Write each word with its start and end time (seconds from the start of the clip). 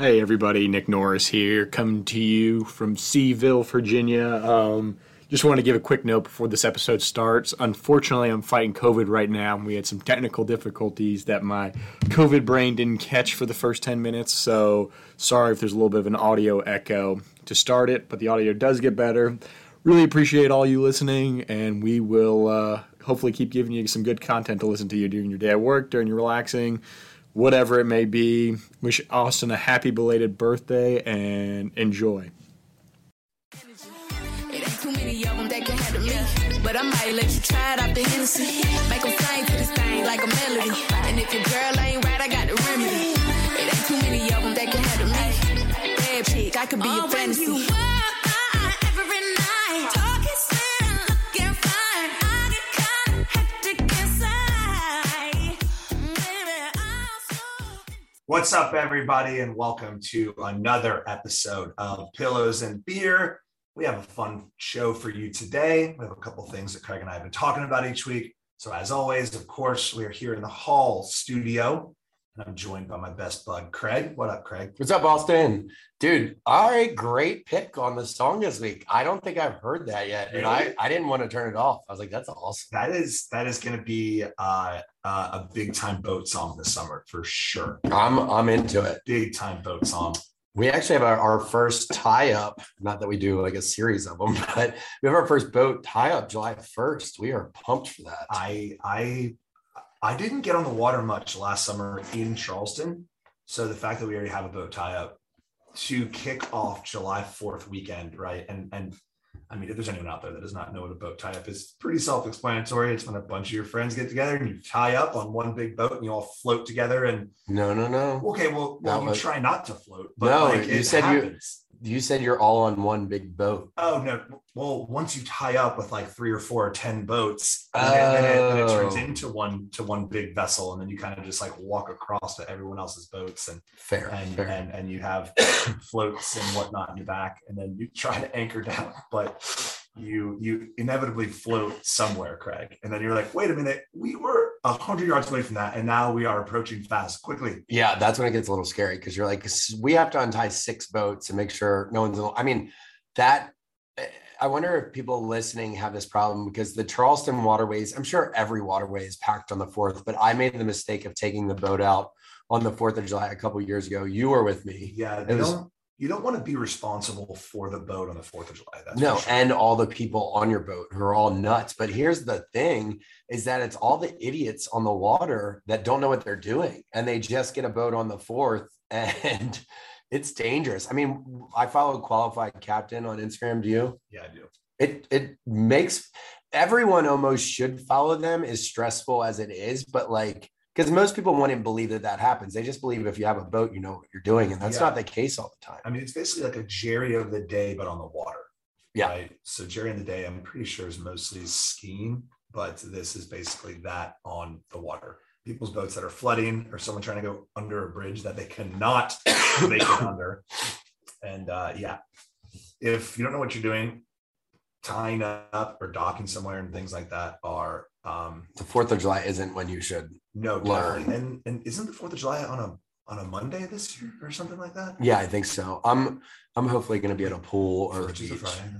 Hey 0.00 0.18
everybody, 0.18 0.66
Nick 0.66 0.88
Norris 0.88 1.26
here, 1.26 1.66
coming 1.66 2.06
to 2.06 2.18
you 2.18 2.64
from 2.64 2.96
Seaville, 2.96 3.66
Virginia. 3.66 4.36
Um, 4.36 4.96
just 5.28 5.44
want 5.44 5.58
to 5.58 5.62
give 5.62 5.76
a 5.76 5.78
quick 5.78 6.06
note 6.06 6.24
before 6.24 6.48
this 6.48 6.64
episode 6.64 7.02
starts. 7.02 7.52
Unfortunately, 7.60 8.30
I'm 8.30 8.40
fighting 8.40 8.72
COVID 8.72 9.08
right 9.10 9.28
now. 9.28 9.56
And 9.56 9.66
we 9.66 9.74
had 9.74 9.84
some 9.84 10.00
technical 10.00 10.44
difficulties 10.44 11.26
that 11.26 11.42
my 11.42 11.72
COVID 12.04 12.46
brain 12.46 12.76
didn't 12.76 13.00
catch 13.00 13.34
for 13.34 13.44
the 13.44 13.52
first 13.52 13.82
10 13.82 14.00
minutes, 14.00 14.32
so 14.32 14.90
sorry 15.18 15.52
if 15.52 15.60
there's 15.60 15.72
a 15.72 15.76
little 15.76 15.90
bit 15.90 16.00
of 16.00 16.06
an 16.06 16.16
audio 16.16 16.60
echo 16.60 17.20
to 17.44 17.54
start 17.54 17.90
it, 17.90 18.08
but 18.08 18.20
the 18.20 18.28
audio 18.28 18.54
does 18.54 18.80
get 18.80 18.96
better. 18.96 19.36
Really 19.84 20.02
appreciate 20.02 20.50
all 20.50 20.64
you 20.64 20.80
listening, 20.80 21.42
and 21.42 21.82
we 21.82 22.00
will 22.00 22.48
uh, 22.48 22.84
hopefully 23.02 23.32
keep 23.32 23.50
giving 23.50 23.72
you 23.72 23.86
some 23.86 24.02
good 24.02 24.22
content 24.22 24.60
to 24.60 24.66
listen 24.66 24.88
to 24.88 24.96
you 24.96 25.08
during 25.08 25.28
your 25.28 25.38
day 25.38 25.50
at 25.50 25.60
work, 25.60 25.90
during 25.90 26.06
your 26.06 26.16
relaxing, 26.16 26.80
whatever 27.32 27.78
it 27.80 27.84
may 27.84 28.04
be. 28.04 28.56
Wish 28.80 29.00
Austen 29.10 29.50
a 29.50 29.56
happy 29.56 29.90
belated 29.90 30.38
birthday 30.38 31.02
and 31.02 31.72
enjoy. 31.76 32.30
It 34.52 34.68
ain't 34.68 34.80
too 34.80 34.92
many 34.92 35.24
of 35.26 35.36
them 35.36 35.48
that 35.48 35.64
can 35.64 35.76
handle 35.78 36.02
me. 36.02 36.60
But 36.62 36.76
I 36.76 36.82
might 36.82 37.14
let 37.14 37.30
you 37.32 37.40
try 37.40 37.74
it 37.74 37.80
out 37.80 37.94
the 37.94 38.02
Hennessy. 38.02 38.66
Make 38.88 39.02
them 39.02 39.12
sing 39.18 39.44
to 39.46 39.52
this 39.52 39.70
thing 39.70 40.04
like 40.04 40.22
a 40.22 40.26
melody. 40.26 40.70
And 41.08 41.18
if 41.18 41.32
your 41.32 41.42
girl 41.44 41.80
ain't 41.80 42.04
right, 42.04 42.20
I 42.20 42.28
got 42.28 42.48
the 42.48 42.54
remedy. 42.54 43.14
It 43.60 43.74
ain't 43.74 43.86
too 43.86 43.96
many 44.02 44.32
of 44.32 44.42
them 44.42 44.54
that 44.54 44.70
can 44.72 44.82
handle 44.82 45.08
me. 45.08 45.96
Bad 45.96 46.26
chick, 46.26 46.56
I 46.56 46.66
could 46.66 46.82
be 46.82 46.88
your 46.88 47.08
fantasy. 47.08 47.99
What's 58.30 58.52
up, 58.52 58.74
everybody, 58.74 59.40
and 59.40 59.56
welcome 59.56 59.98
to 60.10 60.32
another 60.38 61.02
episode 61.08 61.72
of 61.78 62.12
Pillows 62.12 62.62
and 62.62 62.84
Beer. 62.84 63.40
We 63.74 63.84
have 63.86 63.98
a 63.98 64.02
fun 64.04 64.52
show 64.56 64.94
for 64.94 65.10
you 65.10 65.32
today. 65.32 65.96
We 65.98 66.04
have 66.04 66.12
a 66.12 66.20
couple 66.20 66.44
things 66.44 66.72
that 66.74 66.84
Craig 66.84 67.00
and 67.00 67.10
I 67.10 67.14
have 67.14 67.24
been 67.24 67.32
talking 67.32 67.64
about 67.64 67.88
each 67.88 68.06
week. 68.06 68.36
So, 68.56 68.72
as 68.72 68.92
always, 68.92 69.34
of 69.34 69.48
course, 69.48 69.92
we 69.92 70.04
are 70.04 70.10
here 70.10 70.34
in 70.34 70.42
the 70.42 70.46
Hall 70.46 71.02
studio, 71.02 71.92
I'm 72.46 72.54
joined 72.54 72.88
by 72.88 72.96
my 72.96 73.10
best 73.10 73.44
bud, 73.44 73.70
Craig. 73.70 74.12
What 74.14 74.30
up, 74.30 74.44
Craig? 74.44 74.72
What's 74.78 74.90
up, 74.90 75.04
Austen? 75.04 75.70
Dude, 75.98 76.36
all 76.46 76.70
right, 76.70 76.94
great 76.94 77.44
pick 77.44 77.76
on 77.76 77.96
the 77.96 78.06
song 78.06 78.40
this 78.40 78.58
week. 78.60 78.84
I 78.88 79.04
don't 79.04 79.22
think 79.22 79.36
I've 79.36 79.56
heard 79.56 79.88
that 79.88 80.08
yet, 80.08 80.34
and 80.34 80.46
I, 80.46 80.74
I 80.78 80.88
didn't 80.88 81.08
want 81.08 81.22
to 81.22 81.28
turn 81.28 81.50
it 81.50 81.56
off. 81.56 81.82
I 81.88 81.92
was 81.92 82.00
like, 82.00 82.10
that's 82.10 82.30
awesome. 82.30 82.68
That 82.72 82.90
is 82.90 83.26
that 83.30 83.46
is 83.46 83.58
going 83.58 83.76
to 83.76 83.82
be 83.82 84.24
uh, 84.38 84.80
uh, 85.04 85.28
a 85.32 85.48
big 85.52 85.74
time 85.74 86.00
boat 86.00 86.28
song 86.28 86.56
this 86.56 86.72
summer 86.72 87.04
for 87.08 87.22
sure. 87.24 87.80
I'm 87.84 88.18
I'm 88.18 88.48
into 88.48 88.82
it. 88.84 89.00
Big 89.04 89.34
time 89.34 89.62
boat 89.62 89.86
song. 89.86 90.14
We 90.54 90.68
actually 90.70 90.94
have 90.94 91.02
our, 91.02 91.18
our 91.18 91.40
first 91.40 91.92
tie 91.92 92.32
up. 92.32 92.60
Not 92.80 93.00
that 93.00 93.08
we 93.08 93.18
do 93.18 93.40
like 93.40 93.54
a 93.54 93.62
series 93.62 94.06
of 94.06 94.18
them, 94.18 94.34
but 94.54 94.74
we 95.02 95.08
have 95.08 95.14
our 95.14 95.26
first 95.26 95.52
boat 95.52 95.84
tie 95.84 96.10
up 96.10 96.30
July 96.30 96.54
1st. 96.54 97.20
We 97.20 97.32
are 97.32 97.50
pumped 97.52 97.90
for 97.90 98.02
that. 98.04 98.26
I 98.30 98.78
I 98.82 99.34
I 100.02 100.16
didn't 100.16 100.40
get 100.42 100.54
on 100.56 100.64
the 100.64 100.70
water 100.70 101.02
much 101.02 101.36
last 101.36 101.64
summer 101.64 102.02
in 102.14 102.34
Charleston. 102.34 103.06
So 103.46 103.68
the 103.68 103.74
fact 103.74 104.00
that 104.00 104.06
we 104.06 104.14
already 104.14 104.30
have 104.30 104.44
a 104.46 104.48
boat 104.48 104.72
tie 104.72 104.94
up 104.94 105.18
to 105.74 106.06
kick 106.06 106.52
off 106.54 106.84
July 106.84 107.22
4th 107.22 107.68
weekend, 107.68 108.18
right? 108.18 108.44
And 108.48 108.68
and 108.72 108.94
I 109.52 109.56
mean, 109.56 109.68
if 109.68 109.76
there's 109.76 109.88
anyone 109.88 110.06
out 110.08 110.22
there 110.22 110.32
that 110.32 110.40
does 110.40 110.54
not 110.54 110.72
know 110.72 110.82
what 110.82 110.92
a 110.92 110.94
boat 110.94 111.18
tie 111.18 111.32
up 111.32 111.48
is, 111.48 111.74
pretty 111.80 111.98
self-explanatory. 111.98 112.94
It's 112.94 113.04
when 113.04 113.16
a 113.16 113.20
bunch 113.20 113.48
of 113.48 113.52
your 113.52 113.64
friends 113.64 113.96
get 113.96 114.08
together 114.08 114.36
and 114.36 114.48
you 114.48 114.60
tie 114.62 114.94
up 114.94 115.16
on 115.16 115.32
one 115.32 115.54
big 115.54 115.76
boat 115.76 115.92
and 115.92 116.04
you 116.04 116.12
all 116.12 116.30
float 116.40 116.66
together. 116.66 117.04
And 117.04 117.30
no, 117.48 117.74
no, 117.74 117.88
no. 117.88 118.22
okay, 118.30 118.46
well, 118.48 118.78
well, 118.80 119.02
you 119.02 119.08
was- 119.08 119.20
try 119.20 119.40
not 119.40 119.64
to 119.66 119.74
float, 119.74 120.12
but 120.16 120.30
No, 120.30 120.44
like, 120.44 120.68
you 120.68 120.82
said 120.84 121.00
you- 121.12 121.20
happens. 121.22 121.64
You 121.82 122.00
said 122.00 122.20
you're 122.20 122.38
all 122.38 122.64
on 122.64 122.82
one 122.82 123.06
big 123.06 123.36
boat. 123.36 123.72
Oh 123.78 124.02
no! 124.04 124.20
Well, 124.54 124.86
once 124.86 125.16
you 125.16 125.24
tie 125.24 125.56
up 125.56 125.78
with 125.78 125.90
like 125.92 126.08
three 126.10 126.30
or 126.30 126.38
four 126.38 126.66
or 126.66 126.70
ten 126.70 127.06
boats, 127.06 127.68
then, 127.72 127.90
then 127.90 128.24
it, 128.24 128.38
then 128.50 128.58
it 128.58 128.68
turns 128.68 128.94
Oh. 128.96 128.98
into 128.98 129.28
one 129.28 129.68
to 129.72 129.82
one 129.82 130.04
big 130.06 130.34
vessel, 130.34 130.72
and 130.74 130.82
then 130.82 130.90
you 130.90 130.98
kind 130.98 131.18
of 131.18 131.24
just 131.24 131.40
like 131.40 131.58
walk 131.58 131.88
across 131.88 132.36
to 132.36 132.48
everyone 132.50 132.78
else's 132.78 133.06
boats, 133.06 133.48
and 133.48 133.62
Fair, 133.76 134.08
and 134.12 134.34
fair. 134.36 134.46
and 134.48 134.70
and 134.74 134.90
you 134.90 134.98
have 135.00 135.32
floats 135.90 136.36
and 136.36 136.44
whatnot 136.54 136.90
in 136.90 136.98
your 136.98 137.06
back, 137.06 137.40
and 137.48 137.56
then 137.56 137.74
you 137.78 137.88
try 137.96 138.20
to 138.20 138.36
anchor 138.36 138.60
down, 138.60 138.92
but 139.10 139.42
you 139.96 140.36
you 140.40 140.68
inevitably 140.76 141.26
float 141.26 141.74
somewhere, 141.82 142.36
Craig, 142.36 142.76
and 142.82 142.92
then 142.92 143.00
you're 143.02 143.14
like, 143.14 143.34
wait 143.34 143.50
a 143.50 143.54
minute, 143.54 143.84
we 143.94 144.16
were 144.16 144.49
a 144.64 144.72
hundred 144.74 145.08
yards 145.08 145.30
away 145.30 145.42
from 145.42 145.54
that, 145.54 145.74
and 145.76 145.86
now 145.86 146.12
we 146.12 146.24
are 146.26 146.42
approaching 146.42 146.82
fast, 146.82 147.22
quickly. 147.22 147.64
Yeah, 147.68 147.94
that's 147.98 148.18
when 148.18 148.28
it 148.28 148.32
gets 148.32 148.48
a 148.48 148.50
little 148.52 148.64
scary 148.64 148.96
because 148.96 149.16
you're 149.16 149.26
like, 149.26 149.46
we 149.80 149.92
have 149.94 150.10
to 150.10 150.20
untie 150.20 150.48
six 150.48 150.86
boats 150.88 151.30
and 151.30 151.36
make 151.36 151.50
sure 151.50 151.88
no 151.92 152.02
one's. 152.02 152.18
I 152.36 152.42
mean, 152.42 152.70
that. 153.16 153.52
eh, 153.96 154.06
I 154.42 154.46
wonder 154.46 154.74
if 154.76 154.94
people 154.94 155.26
listening 155.26 155.74
have 155.74 155.92
this 155.92 156.06
problem 156.06 156.46
because 156.46 156.74
the 156.74 156.84
Charleston 156.84 157.42
waterways. 157.44 157.94
I'm 157.96 158.04
sure 158.04 158.32
every 158.34 158.62
waterway 158.62 159.04
is 159.06 159.16
packed 159.16 159.52
on 159.52 159.58
the 159.58 159.66
fourth, 159.66 160.04
but 160.06 160.16
I 160.20 160.32
made 160.32 160.58
the 160.58 160.64
mistake 160.64 161.04
of 161.04 161.14
taking 161.14 161.46
the 161.46 161.54
boat 161.54 161.80
out 161.82 162.10
on 162.48 162.64
the 162.64 162.72
Fourth 162.72 162.96
of 162.98 163.04
July 163.06 163.28
a 163.28 163.36
couple 163.36 163.60
years 163.60 163.86
ago. 163.86 164.04
You 164.04 164.30
were 164.30 164.42
with 164.42 164.64
me. 164.64 164.92
Yeah, 164.96 165.20
It 165.28 165.34
was- 165.36 165.52
don't 165.52 165.70
you 166.00 166.08
don't 166.08 166.24
want 166.24 166.34
to 166.34 166.42
be 166.42 166.56
responsible 166.56 167.34
for 167.36 167.68
the 167.68 167.78
boat 167.78 168.08
on 168.08 168.16
the 168.16 168.22
Fourth 168.22 168.48
of 168.48 168.56
July. 168.56 168.80
That's 168.86 168.98
no, 168.98 169.18
sure. 169.18 169.32
and 169.32 169.52
all 169.52 169.76
the 169.76 169.86
people 169.86 170.32
on 170.34 170.48
your 170.48 170.60
boat 170.60 170.86
who 170.92 171.02
are 171.02 171.12
all 171.12 171.28
nuts. 171.28 171.74
But 171.78 171.90
here's 171.90 172.24
the 172.24 172.42
thing 172.54 173.00
is 173.28 173.44
that 173.44 173.60
it's 173.60 173.76
all 173.76 173.98
the 173.98 174.16
idiots 174.18 174.66
on 174.68 174.82
the 174.84 174.92
water 174.92 175.62
that 175.66 175.84
don't 175.84 176.00
know 176.00 176.08
what 176.08 176.24
they're 176.24 176.36
doing 176.36 176.84
and 176.94 177.06
they 177.06 177.20
just 177.20 177.54
get 177.54 177.66
a 177.66 177.68
boat 177.68 177.92
on 177.92 178.08
the 178.08 178.18
fourth 178.18 178.66
and 178.90 179.60
it's 180.10 180.32
dangerous. 180.32 180.88
I 180.90 180.94
mean, 180.94 181.22
I 181.54 181.66
follow 181.66 181.98
qualified 181.98 182.54
captain 182.60 183.04
on 183.04 183.18
Instagram. 183.18 183.62
Do 183.62 183.68
you? 183.68 184.00
yeah, 184.10 184.22
I 184.22 184.34
do. 184.34 184.46
It 184.78 185.06
it 185.10 185.36
makes 185.46 186.10
everyone 186.50 187.06
almost 187.06 187.46
should 187.46 187.82
follow 187.82 188.16
them 188.16 188.42
as 188.42 188.66
stressful 188.66 189.22
as 189.22 189.38
it 189.38 189.50
is, 189.50 189.84
but 189.84 190.10
like 190.10 190.50
because 190.80 190.92
most 190.92 191.14
people 191.14 191.34
wouldn't 191.34 191.62
believe 191.62 191.90
that 191.90 192.00
that 192.02 192.20
happens. 192.20 192.54
They 192.54 192.62
just 192.62 192.80
believe 192.80 193.06
if 193.06 193.18
you 193.18 193.26
have 193.26 193.36
a 193.36 193.44
boat, 193.44 193.74
you 193.74 193.80
know 193.80 193.92
what 193.92 194.06
you're 194.14 194.22
doing, 194.22 194.50
and 194.50 194.60
that's 194.62 194.76
Yeah. 194.76 194.84
not 194.86 194.94
the 194.94 195.04
case 195.04 195.38
all 195.38 195.52
the 195.60 195.66
time. 195.66 195.80
I 195.84 195.90
mean, 195.90 196.00
it's 196.00 196.12
basically 196.14 196.44
like 196.44 196.56
a 196.56 196.62
Jerry 196.62 197.14
of 197.16 197.30
the 197.30 197.40
day, 197.42 197.74
but 197.74 197.86
on 197.86 197.98
the 197.98 198.06
water. 198.06 198.38
Yeah. 198.94 199.08
Right. 199.08 199.38
So 199.42 199.66
Jerry 199.66 199.90
in 199.90 199.98
the 199.98 200.04
day, 200.04 200.24
I'm 200.26 200.40
pretty 200.40 200.64
sure 200.64 200.88
is 200.88 200.98
mostly 200.98 201.44
skiing, 201.44 202.22
but 202.50 202.78
this 202.78 203.14
is 203.14 203.26
basically 203.26 203.74
that 203.84 204.14
on 204.24 204.62
the 204.72 204.78
water. 204.78 205.18
People's 205.44 205.70
boats 205.70 205.94
that 205.96 206.04
are 206.04 206.08
flooding 206.10 206.66
or 206.72 206.78
someone 206.78 207.02
trying 207.02 207.20
to 207.20 207.28
go 207.28 207.46
under 207.56 207.86
a 207.86 207.90
bridge 207.90 208.22
that 208.22 208.36
they 208.36 208.46
cannot 208.46 209.14
make 209.68 209.82
it 209.82 210.02
under. 210.02 210.44
And 211.22 211.50
uh, 211.50 211.74
yeah, 211.76 211.98
if 212.80 213.18
you 213.18 213.24
don't 213.24 213.34
know 213.34 213.38
what 213.38 213.54
you're 213.54 213.62
doing, 213.62 214.02
tying 214.82 215.22
up 215.22 215.78
or 215.80 215.92
docking 215.92 216.26
somewhere 216.26 216.58
and 216.58 216.72
things 216.72 216.92
like 216.92 217.10
that 217.10 217.38
are 217.44 217.86
um, 218.04 218.46
The 218.56 218.64
Fourth 218.64 218.92
of 218.92 218.98
July 218.98 219.20
isn't 219.20 219.54
when 219.54 219.68
you 219.68 219.80
should 219.80 220.10
no 220.34 220.58
Learn. 220.58 221.10
And 221.12 221.42
and 221.44 221.66
isn't 221.66 221.86
the 221.86 221.92
Fourth 221.92 222.12
of 222.12 222.18
July 222.18 222.44
on 222.44 222.58
a 222.58 222.78
on 223.08 223.18
a 223.18 223.24
Monday 223.24 223.66
this 223.66 224.00
year 224.00 224.12
or 224.22 224.30
something 224.30 224.58
like 224.58 224.74
that? 224.74 224.96
Yeah, 225.00 225.18
I 225.18 225.26
think 225.26 225.44
so. 225.44 225.80
I'm 225.84 226.22
I'm 226.56 226.68
hopefully 226.68 226.98
going 227.00 227.14
to 227.14 227.18
be 227.18 227.26
at 227.26 227.32
a 227.32 227.38
pool 227.38 227.88
or 227.92 228.06
Which 228.06 228.20
a 228.20 228.22
beach. 228.22 228.32
Friday, 228.34 228.70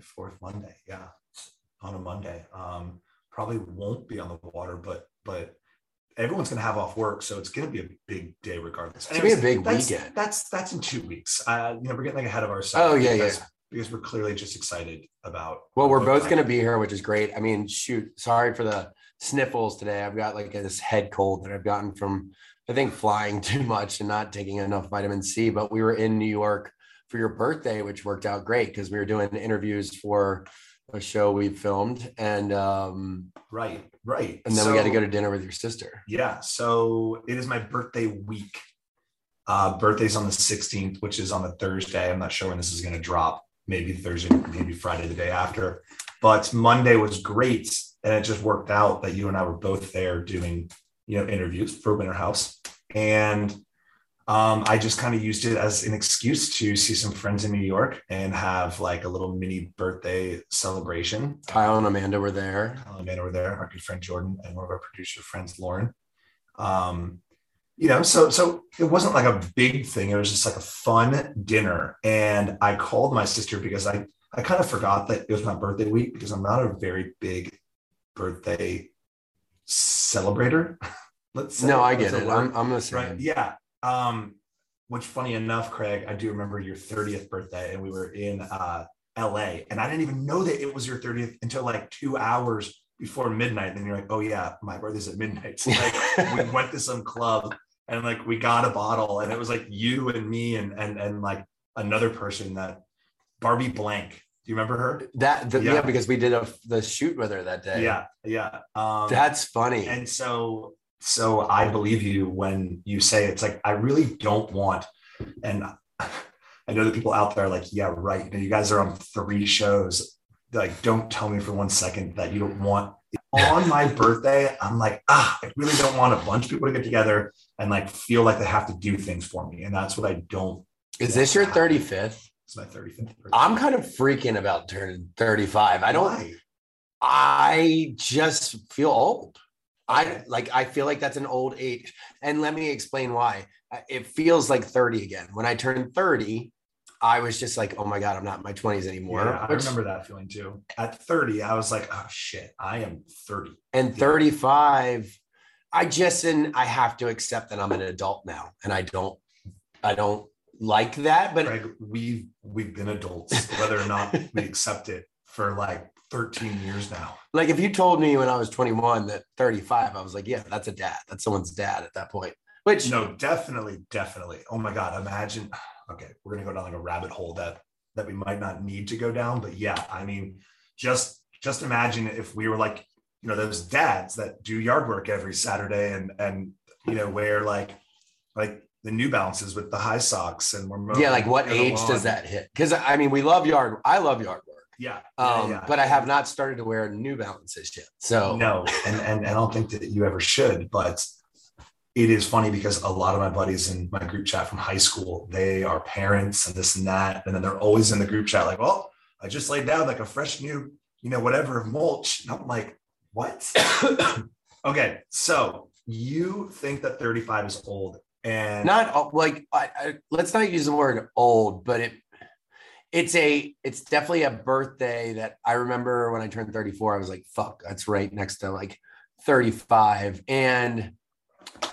Fourth 0.00 0.34
Monday, 0.40 0.74
yeah, 0.86 1.08
on 1.82 1.94
a 1.94 1.98
Monday. 1.98 2.46
Um, 2.54 3.00
probably 3.30 3.58
won't 3.58 4.08
be 4.08 4.18
on 4.18 4.28
the 4.28 4.38
water, 4.48 4.76
but 4.76 5.06
but 5.24 5.54
everyone's 6.16 6.48
gonna 6.48 6.60
have 6.60 6.76
off 6.76 6.96
work, 6.96 7.22
so 7.22 7.38
it's 7.38 7.48
gonna 7.48 7.68
be 7.68 7.80
a 7.80 7.88
big 8.06 8.34
day 8.42 8.58
regardless. 8.58 9.08
It's 9.10 9.18
gonna 9.18 9.34
be 9.34 9.38
a 9.38 9.42
big 9.42 9.64
that's, 9.64 9.90
weekend. 9.90 10.14
That's 10.14 10.48
that's 10.48 10.72
in 10.72 10.80
two 10.80 11.02
weeks. 11.02 11.42
Uh, 11.46 11.76
you 11.80 11.88
know, 11.88 11.94
we're 11.94 12.02
getting 12.02 12.18
like 12.18 12.26
ahead 12.26 12.44
of 12.44 12.50
ourselves. 12.50 12.94
Oh, 12.94 12.96
yeah, 12.96 13.14
yeah. 13.14 13.30
Because 13.70 13.90
we're 13.90 14.00
clearly 14.00 14.34
just 14.34 14.56
excited 14.56 15.04
about. 15.24 15.58
Well, 15.76 15.88
we're 15.88 16.04
both 16.04 16.24
going 16.24 16.42
to 16.42 16.48
be 16.48 16.58
here, 16.58 16.78
which 16.78 16.92
is 16.92 17.00
great. 17.02 17.32
I 17.36 17.40
mean, 17.40 17.68
shoot, 17.68 18.18
sorry 18.18 18.54
for 18.54 18.64
the 18.64 18.90
sniffles 19.20 19.78
today. 19.78 20.02
I've 20.02 20.16
got 20.16 20.34
like 20.34 20.52
this 20.52 20.80
head 20.80 21.10
cold 21.10 21.44
that 21.44 21.52
I've 21.52 21.64
gotten 21.64 21.94
from 21.94 22.30
I 22.68 22.72
think 22.72 22.92
flying 22.92 23.40
too 23.42 23.62
much 23.62 24.00
and 24.00 24.08
not 24.08 24.32
taking 24.32 24.56
enough 24.56 24.88
vitamin 24.88 25.22
C. 25.22 25.50
But 25.50 25.72
we 25.72 25.82
were 25.82 25.94
in 25.94 26.18
New 26.18 26.26
York 26.26 26.72
for 27.08 27.18
your 27.18 27.30
birthday, 27.30 27.82
which 27.82 28.04
worked 28.04 28.26
out 28.26 28.44
great 28.44 28.68
because 28.68 28.90
we 28.90 28.98
were 28.98 29.06
doing 29.06 29.28
interviews 29.30 29.96
for 29.96 30.46
a 30.92 31.00
show 31.00 31.32
we 31.32 31.50
filmed, 31.50 32.10
and 32.16 32.52
um, 32.52 33.26
right, 33.50 33.84
right, 34.04 34.40
and 34.46 34.56
then 34.56 34.66
we 34.66 34.76
got 34.76 34.84
to 34.84 34.90
go 34.90 35.00
to 35.00 35.06
dinner 35.06 35.30
with 35.30 35.42
your 35.42 35.52
sister. 35.52 36.02
Yeah, 36.08 36.40
so 36.40 37.22
it 37.28 37.36
is 37.36 37.46
my 37.46 37.58
birthday 37.58 38.06
week. 38.06 38.58
Uh, 39.46 39.76
birthday's 39.78 40.16
on 40.16 40.24
the 40.24 40.30
16th, 40.30 41.00
which 41.00 41.18
is 41.18 41.32
on 41.32 41.44
a 41.44 41.52
Thursday. 41.52 42.10
I'm 42.10 42.18
not 42.18 42.32
sure 42.32 42.48
when 42.48 42.56
this 42.58 42.72
is 42.72 42.80
going 42.80 42.94
to 42.94 43.00
drop. 43.00 43.44
Maybe 43.68 43.92
Thursday, 43.92 44.34
maybe 44.52 44.72
Friday 44.72 45.06
the 45.06 45.14
day 45.14 45.30
after. 45.30 45.82
But 46.20 46.52
Monday 46.52 46.96
was 46.96 47.20
great, 47.20 47.72
and 48.02 48.14
it 48.14 48.24
just 48.24 48.42
worked 48.42 48.70
out 48.70 49.02
that 49.02 49.14
you 49.14 49.28
and 49.28 49.36
I 49.36 49.44
were 49.44 49.56
both 49.56 49.92
there 49.92 50.24
doing, 50.24 50.70
you 51.06 51.18
know, 51.18 51.28
interviews 51.28 51.78
for 51.78 51.96
Winter 51.96 52.12
House, 52.12 52.60
and 52.94 53.54
um, 54.28 54.64
I 54.66 54.76
just 54.76 54.98
kind 54.98 55.14
of 55.14 55.24
used 55.24 55.46
it 55.46 55.56
as 55.56 55.84
an 55.84 55.94
excuse 55.94 56.54
to 56.58 56.76
see 56.76 56.94
some 56.94 57.12
friends 57.12 57.46
in 57.46 57.52
New 57.52 57.66
York 57.66 58.02
and 58.10 58.34
have 58.34 58.78
like 58.78 59.04
a 59.04 59.08
little 59.08 59.34
mini 59.34 59.72
birthday 59.78 60.42
celebration. 60.50 61.40
Kyle 61.46 61.78
and 61.78 61.86
Amanda 61.86 62.20
were 62.20 62.30
there. 62.30 62.76
Kyle 62.84 62.98
and 62.98 63.08
Amanda 63.08 63.22
were 63.22 63.32
there, 63.32 63.56
our 63.56 63.70
good 63.72 63.80
friend 63.80 64.02
Jordan, 64.02 64.36
and 64.44 64.54
one 64.54 64.66
of 64.66 64.70
our 64.70 64.80
producer 64.80 65.22
friends, 65.22 65.58
Lauren. 65.58 65.94
Um, 66.58 67.20
you 67.78 67.88
know, 67.88 68.02
so 68.02 68.28
so 68.28 68.64
it 68.78 68.84
wasn't 68.84 69.14
like 69.14 69.24
a 69.24 69.40
big 69.54 69.86
thing. 69.86 70.10
It 70.10 70.16
was 70.16 70.30
just 70.30 70.44
like 70.44 70.56
a 70.56 70.60
fun 70.60 71.32
dinner. 71.44 71.96
And 72.02 72.58
I 72.60 72.74
called 72.74 73.14
my 73.14 73.24
sister 73.24 73.60
because 73.60 73.86
I 73.86 74.04
I 74.34 74.42
kind 74.42 74.60
of 74.60 74.68
forgot 74.68 75.06
that 75.08 75.26
it 75.28 75.30
was 75.30 75.44
my 75.44 75.54
birthday 75.54 75.86
week 75.86 76.12
because 76.12 76.32
I'm 76.32 76.42
not 76.42 76.64
a 76.64 76.74
very 76.74 77.14
big 77.20 77.56
birthday 78.16 78.88
celebrator. 79.66 80.76
Let's 81.34 81.56
say. 81.56 81.68
No, 81.68 81.80
I 81.80 81.94
get 81.94 82.12
it. 82.12 82.26
word. 82.26 82.34
I'm, 82.34 82.56
I'm 82.56 82.70
the 82.70 82.80
same. 82.80 82.98
Right. 82.98 83.20
Yeah. 83.20 83.54
Um, 83.84 84.34
which 84.88 85.04
funny 85.04 85.34
enough, 85.34 85.70
Craig, 85.70 86.04
I 86.08 86.14
do 86.14 86.30
remember 86.30 86.58
your 86.58 86.74
30th 86.74 87.28
birthday 87.28 87.74
and 87.74 87.82
we 87.82 87.90
were 87.90 88.12
in 88.12 88.40
uh 88.40 88.86
LA 89.16 89.60
and 89.70 89.80
I 89.80 89.88
didn't 89.88 90.02
even 90.02 90.26
know 90.26 90.42
that 90.42 90.60
it 90.60 90.72
was 90.74 90.86
your 90.86 90.98
30th 90.98 91.36
until 91.42 91.64
like 91.64 91.90
two 91.90 92.16
hours 92.16 92.82
before 92.98 93.30
midnight. 93.30 93.68
And 93.68 93.78
then 93.78 93.86
you're 93.86 93.96
like, 93.96 94.10
oh 94.10 94.20
yeah, 94.20 94.54
my 94.62 94.78
birthday's 94.78 95.06
at 95.06 95.16
midnight. 95.16 95.60
So 95.60 95.70
like 96.18 96.34
we 96.34 96.50
went 96.50 96.72
to 96.72 96.80
some 96.80 97.04
club 97.04 97.54
and 97.88 98.04
like 98.04 98.26
we 98.26 98.38
got 98.38 98.64
a 98.64 98.70
bottle 98.70 99.20
and 99.20 99.32
it 99.32 99.38
was 99.38 99.48
like 99.48 99.66
you 99.68 100.10
and 100.10 100.28
me 100.28 100.56
and 100.56 100.72
and 100.78 101.00
and 101.00 101.22
like 101.22 101.44
another 101.76 102.10
person 102.10 102.54
that 102.54 102.82
Barbie 103.40 103.68
Blank. 103.68 104.10
Do 104.44 104.52
you 104.52 104.56
remember 104.56 104.76
her? 104.78 105.02
That 105.14 105.50
the, 105.50 105.62
yeah. 105.62 105.74
Yeah. 105.74 105.80
because 105.82 106.08
we 106.08 106.16
did 106.16 106.32
a 106.32 106.46
the 106.66 106.80
shoot 106.82 107.16
with 107.16 107.30
her 107.30 107.42
that 107.42 107.62
day. 107.62 107.82
Yeah, 107.82 108.06
yeah. 108.24 108.60
Um 108.74 109.08
That's 109.08 109.44
funny. 109.44 109.86
and 109.86 110.08
so 110.08 110.74
so 111.00 111.48
i 111.48 111.68
believe 111.68 112.02
you 112.02 112.28
when 112.28 112.82
you 112.84 113.00
say 113.00 113.26
it's 113.26 113.42
like 113.42 113.60
i 113.64 113.70
really 113.70 114.04
don't 114.04 114.50
want 114.52 114.84
and 115.42 115.64
i 115.98 116.72
know 116.72 116.84
that 116.84 116.94
people 116.94 117.12
out 117.12 117.34
there 117.34 117.44
are 117.44 117.48
like 117.48 117.72
yeah 117.72 117.92
right 117.96 118.32
you 118.34 118.48
guys 118.48 118.72
are 118.72 118.80
on 118.80 118.94
three 118.96 119.46
shows 119.46 120.18
like 120.52 120.82
don't 120.82 121.10
tell 121.10 121.28
me 121.28 121.38
for 121.38 121.52
one 121.52 121.68
second 121.68 122.16
that 122.16 122.32
you 122.32 122.38
don't 122.38 122.60
want 122.60 122.92
on 123.32 123.68
my 123.68 123.86
birthday 123.86 124.56
i'm 124.60 124.78
like 124.78 125.02
ah 125.08 125.38
i 125.42 125.52
really 125.56 125.76
don't 125.76 125.96
want 125.96 126.12
a 126.12 126.26
bunch 126.26 126.46
of 126.46 126.50
people 126.50 126.66
to 126.66 126.72
get 126.72 126.84
together 126.84 127.32
and 127.58 127.70
like 127.70 127.88
feel 127.88 128.22
like 128.22 128.38
they 128.38 128.44
have 128.46 128.66
to 128.66 128.74
do 128.78 128.96
things 128.96 129.26
for 129.26 129.48
me 129.50 129.64
and 129.64 129.74
that's 129.74 129.96
what 129.98 130.10
i 130.10 130.14
don't 130.28 130.64
Is 131.00 131.14
this 131.14 131.34
your 131.34 131.46
35th? 131.46 132.28
it's 132.46 132.56
my 132.56 132.64
35th 132.64 132.96
birthday 133.18 133.30
I'm 133.32 133.56
kind 133.56 133.74
of 133.74 133.82
freaking 133.82 134.38
about 134.38 134.68
turning 134.68 135.10
35. 135.16 135.82
I 135.82 135.92
don't 135.92 136.04
Why? 136.04 136.32
I 137.02 137.92
just 137.96 138.72
feel 138.72 138.90
old. 138.90 139.36
I 139.86 140.22
like 140.26 140.48
I 140.54 140.64
feel 140.64 140.86
like 140.86 141.00
that's 141.00 141.16
an 141.16 141.26
old 141.26 141.54
age. 141.58 141.92
And 142.22 142.40
let 142.40 142.54
me 142.54 142.70
explain 142.70 143.12
why. 143.12 143.46
It 143.88 144.06
feels 144.06 144.48
like 144.50 144.64
30 144.64 145.02
again. 145.02 145.28
When 145.34 145.46
I 145.46 145.54
turned 145.54 145.94
30, 145.94 146.50
I 147.00 147.20
was 147.20 147.38
just 147.38 147.56
like, 147.56 147.74
oh 147.78 147.84
my 147.84 148.00
God, 148.00 148.16
I'm 148.16 148.24
not 148.24 148.38
in 148.38 148.42
my 148.42 148.52
20s 148.52 148.86
anymore. 148.86 149.24
yeah, 149.24 149.46
i 149.48 149.52
remember 149.52 149.84
that 149.84 150.06
feeling 150.06 150.26
too 150.28 150.62
at 150.76 151.00
30 151.06 151.42
i 151.42 151.54
was 151.54 151.70
like 151.70 151.88
oh 151.92 152.06
shit 152.10 152.50
i 152.58 152.78
am 152.78 153.04
30 153.28 153.52
and 153.72 153.96
35, 153.96 155.16
I 155.72 155.84
just 155.84 156.24
and 156.24 156.54
I 156.54 156.64
have 156.64 156.96
to 156.98 157.08
accept 157.08 157.50
that 157.50 157.60
I'm 157.60 157.72
an 157.72 157.82
adult 157.82 158.24
now. 158.24 158.52
And 158.64 158.72
I 158.72 158.82
don't 158.82 159.18
I 159.82 159.94
don't 159.94 160.28
like 160.60 160.96
that, 160.96 161.34
but 161.34 161.46
Craig, 161.46 161.70
we've 161.80 162.26
we've 162.42 162.74
been 162.74 162.88
adults, 162.88 163.46
whether 163.58 163.78
or 163.78 163.86
not 163.86 164.16
we 164.34 164.42
accept 164.42 164.88
it 164.88 165.06
for 165.26 165.56
like 165.56 165.90
13 166.10 166.60
years 166.64 166.90
now. 166.90 167.18
like 167.34 167.48
if 167.48 167.60
you 167.60 167.70
told 167.70 168.00
me 168.00 168.16
when 168.16 168.28
I 168.28 168.36
was 168.36 168.48
21 168.48 169.06
that 169.08 169.24
35, 169.36 169.94
I 169.94 170.02
was 170.02 170.14
like, 170.14 170.26
yeah, 170.26 170.42
that's 170.48 170.68
a 170.68 170.72
dad. 170.72 170.96
That's 171.08 171.22
someone's 171.22 171.52
dad 171.52 171.84
at 171.84 171.92
that 171.94 172.10
point. 172.10 172.34
Which 172.64 172.90
No, 172.90 173.14
definitely, 173.14 173.82
definitely. 173.90 174.40
Oh 174.50 174.58
my 174.58 174.72
God, 174.72 175.00
imagine. 175.00 175.50
Okay, 175.90 176.08
we're 176.24 176.34
gonna 176.34 176.46
go 176.46 176.52
down 176.52 176.64
like 176.64 176.74
a 176.74 176.80
rabbit 176.80 177.10
hole 177.10 177.34
that 177.34 177.60
that 177.94 178.06
we 178.06 178.12
might 178.12 178.40
not 178.40 178.64
need 178.64 178.88
to 178.88 178.96
go 178.96 179.10
down, 179.12 179.40
but 179.40 179.56
yeah, 179.56 179.84
I 179.90 180.04
mean, 180.04 180.40
just 180.76 181.22
just 181.42 181.62
imagine 181.62 182.08
if 182.08 182.34
we 182.34 182.48
were 182.48 182.56
like, 182.56 182.84
you 183.22 183.28
know, 183.28 183.36
those 183.36 183.62
dads 183.62 184.16
that 184.16 184.42
do 184.42 184.58
yard 184.58 184.88
work 184.88 185.08
every 185.08 185.34
Saturday 185.34 185.92
and 185.92 186.12
and 186.18 186.52
you 186.86 186.94
know 186.94 187.08
wear 187.08 187.42
like 187.42 187.70
like 188.36 188.62
the 188.84 188.92
New 188.92 189.10
Balances 189.10 189.54
with 189.54 189.70
the 189.70 189.76
high 189.78 189.98
socks 189.98 190.54
and 190.54 190.68
we're 190.70 190.98
yeah, 191.00 191.10
like 191.10 191.26
what 191.26 191.48
age 191.48 191.74
lawn. 191.74 191.88
does 191.88 192.02
that 192.04 192.26
hit? 192.26 192.48
Because 192.54 192.72
I 192.72 192.96
mean, 192.96 193.10
we 193.10 193.22
love 193.22 193.46
yard. 193.46 193.78
I 193.84 193.98
love 193.98 194.22
yard 194.22 194.40
work. 194.46 194.64
Yeah, 194.78 195.00
yeah, 195.18 195.24
Um, 195.26 195.50
yeah. 195.50 195.64
but 195.66 195.80
I 195.80 195.86
have 195.86 196.06
not 196.06 196.28
started 196.28 196.58
to 196.58 196.64
wear 196.64 196.88
New 196.88 197.16
Balances 197.16 197.76
yet. 197.76 197.86
So 197.98 198.36
No, 198.36 198.64
and, 198.86 199.00
and 199.00 199.18
and 199.20 199.26
I 199.26 199.34
don't 199.34 199.52
think 199.52 199.70
that 199.70 199.82
you 199.90 200.04
ever 200.04 200.20
should, 200.20 200.70
but 200.70 201.04
it 201.96 202.10
is 202.10 202.24
funny 202.28 202.48
because 202.52 202.82
a 202.82 202.88
lot 202.88 203.16
of 203.16 203.20
my 203.20 203.28
buddies 203.28 203.72
in 203.72 203.88
my 203.90 203.98
group 203.98 204.24
chat 204.24 204.46
from 204.46 204.58
high 204.58 204.76
school, 204.76 205.28
they 205.32 205.64
are 205.64 205.80
parents 205.80 206.46
and 206.46 206.54
this 206.54 206.76
and 206.76 206.86
that. 206.86 207.26
And 207.26 207.34
then 207.34 207.42
they're 207.42 207.58
always 207.58 207.90
in 207.90 207.98
the 207.98 208.06
group 208.06 208.28
chat, 208.28 208.46
like, 208.46 208.60
well, 208.60 208.92
I 209.20 209.26
just 209.26 209.50
laid 209.50 209.66
down 209.66 209.88
like 209.88 209.98
a 209.98 210.04
fresh 210.04 210.40
new, 210.40 210.72
you 211.02 211.10
know, 211.10 211.18
whatever 211.18 211.64
mulch. 211.64 212.22
And 212.22 212.30
I'm 212.30 212.46
like, 212.46 212.77
what? 213.18 213.52
okay, 214.64 215.00
so 215.08 215.70
you 215.86 216.50
think 216.52 216.82
that 216.82 217.00
35 217.00 217.46
is 217.46 217.62
old 217.66 217.98
and 218.22 218.64
not 218.64 218.94
uh, 218.94 219.08
like 219.12 219.44
I, 219.52 219.70
I, 219.76 219.94
let's 220.12 220.32
not 220.32 220.52
use 220.52 220.66
the 220.66 220.72
word 220.72 221.08
old, 221.16 221.64
but 221.64 221.80
it 221.80 221.92
it's 222.92 223.16
a 223.16 223.52
it's 223.64 223.80
definitely 223.80 224.22
a 224.22 224.30
birthday 224.30 225.14
that 225.14 225.34
I 225.44 225.54
remember 225.54 226.12
when 226.12 226.22
I 226.22 226.28
turned 226.28 226.52
34. 226.52 226.94
I 226.94 226.98
was 226.98 227.08
like, 227.08 227.24
fuck, 227.34 227.60
that's 227.66 227.88
right 227.88 228.12
next 228.12 228.38
to 228.38 228.52
like 228.52 228.78
35. 229.26 230.22
And 230.28 230.92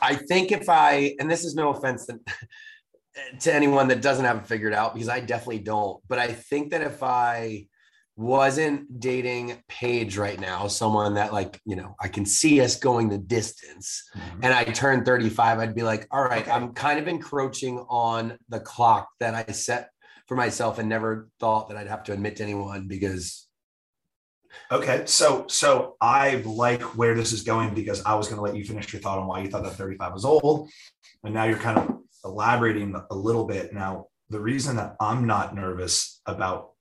I 0.02 0.16
think 0.16 0.52
if 0.52 0.68
I 0.68 1.16
and 1.20 1.30
this 1.30 1.44
is 1.46 1.54
no 1.54 1.70
offense 1.70 2.08
to, 2.08 2.20
to 3.42 3.54
anyone 3.54 3.88
that 3.90 4.02
doesn't 4.02 4.26
have 4.26 4.38
it 4.38 4.48
figured 4.48 4.74
out 4.74 4.96
because 4.96 5.10
I 5.10 5.20
definitely 5.20 5.60
don't, 5.60 6.02
but 6.10 6.18
I 6.18 6.34
think 6.34 6.72
that 6.72 6.82
if 6.82 7.04
I 7.04 7.68
wasn't 8.18 9.00
dating 9.00 9.62
Paige 9.68 10.18
right 10.18 10.40
now, 10.40 10.68
someone 10.68 11.16
that 11.16 11.34
like, 11.34 11.60
you 11.66 11.76
know, 11.76 11.96
I 12.02 12.08
can 12.08 12.26
see 12.26 12.62
us 12.62 12.78
going 12.78 13.10
the 13.10 13.18
distance 13.18 14.04
Mhm. 14.16 14.40
and 14.44 14.54
I 14.54 14.64
turned 14.64 15.06
35, 15.06 15.60
I'd 15.60 15.76
be 15.76 15.84
like, 15.84 16.08
all 16.12 16.24
right, 16.24 16.42
Okay. 16.44 16.52
I'm 16.52 16.74
kind 16.74 16.98
of 17.00 17.08
encroaching 17.08 17.80
on 17.90 18.38
the 18.48 18.62
clock 18.62 19.10
that 19.20 19.36
I 19.36 19.52
set 19.52 19.90
for 20.28 20.36
myself 20.36 20.80
and 20.80 20.88
never 20.88 21.28
thought 21.40 21.68
that 21.70 21.78
I'd 21.78 21.88
have 21.90 22.04
to 22.04 22.14
admit 22.14 22.38
to 22.38 22.44
anyone 22.44 22.88
because 22.88 23.48
Okay, 24.72 25.04
so 25.06 25.46
so 25.50 25.98
I 26.00 26.36
like 26.46 26.82
where 26.98 27.14
this 27.14 27.34
is 27.34 27.42
going 27.44 27.74
because 27.76 28.02
I 28.06 28.16
was 28.16 28.30
going 28.30 28.38
to 28.38 28.42
let 28.42 28.56
you 28.56 28.64
finish 28.64 28.94
your 28.94 29.02
thought 29.02 29.20
on 29.20 29.28
why 29.28 29.42
you 29.42 29.50
thought 29.50 29.64
that 29.64 29.74
35 29.74 30.14
was 30.14 30.24
old, 30.24 30.70
and 31.26 31.34
now 31.34 31.44
you're 31.44 31.58
kind 31.58 31.78
of 31.78 31.98
elaborating 32.24 32.96
a 33.12 33.16
little 33.16 33.44
bit. 33.46 33.74
Now, 33.74 34.06
the 34.30 34.40
reason 34.40 34.78
that 34.78 34.96
I'm 35.02 35.28
not 35.28 35.54
nervous 35.56 36.22
about 36.26 36.72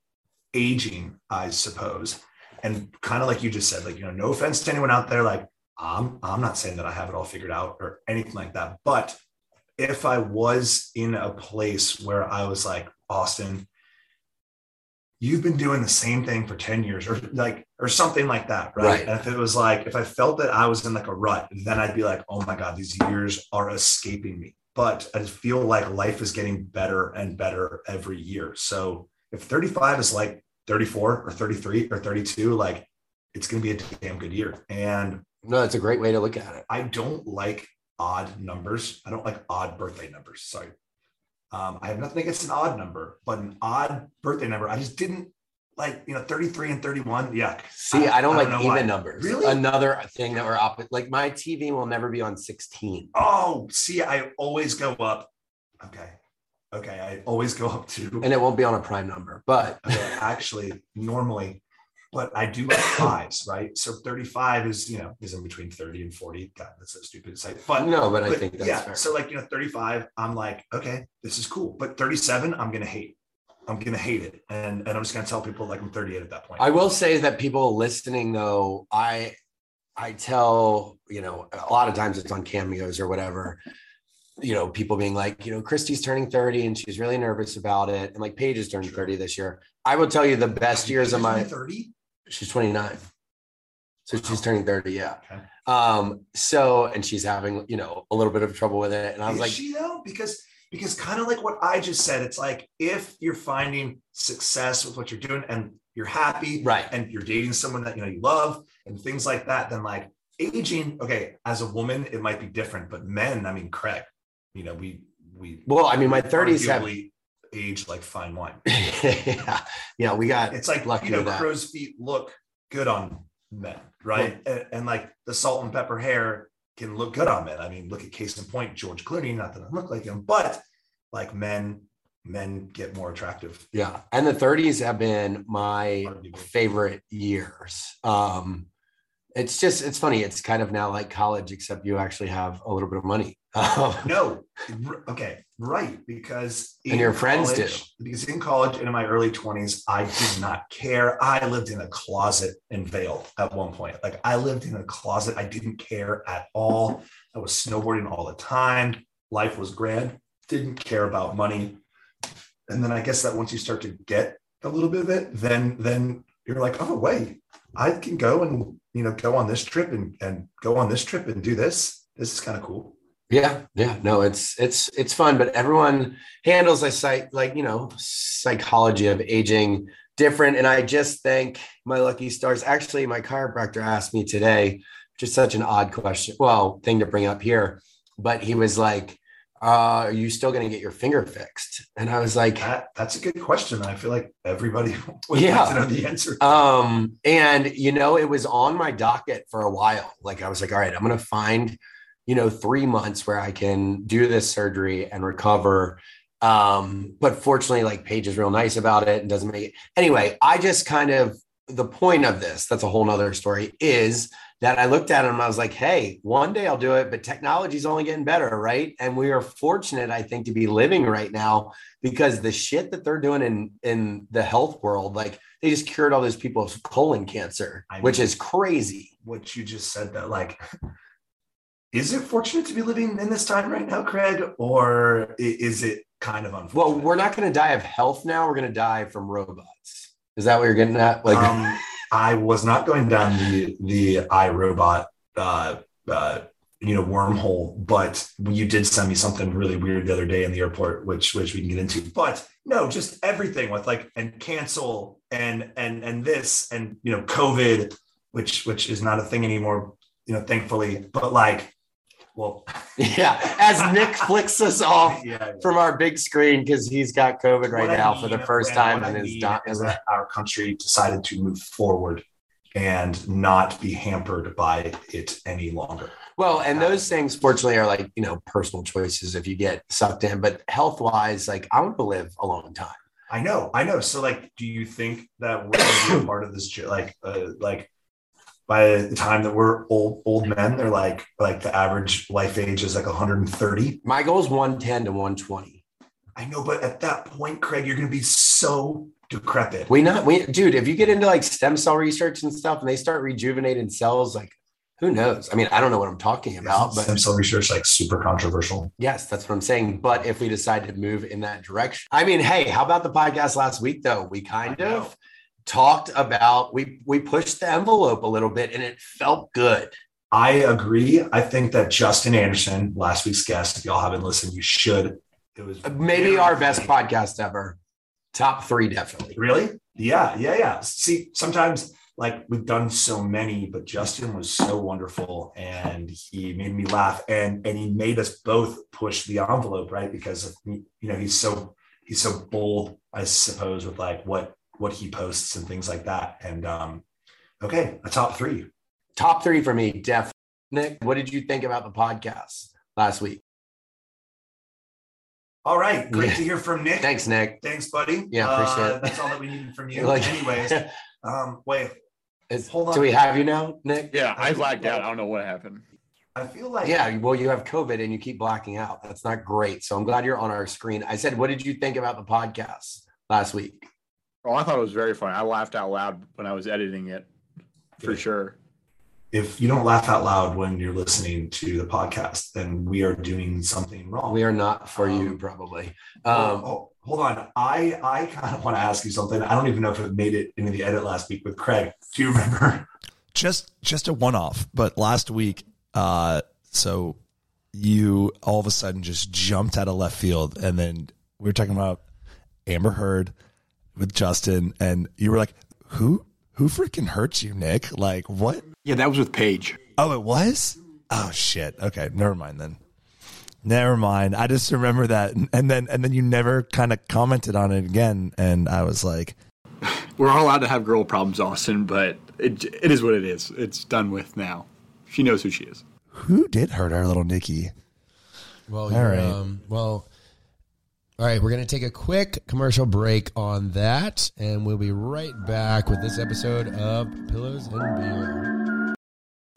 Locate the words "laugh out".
379.84-380.22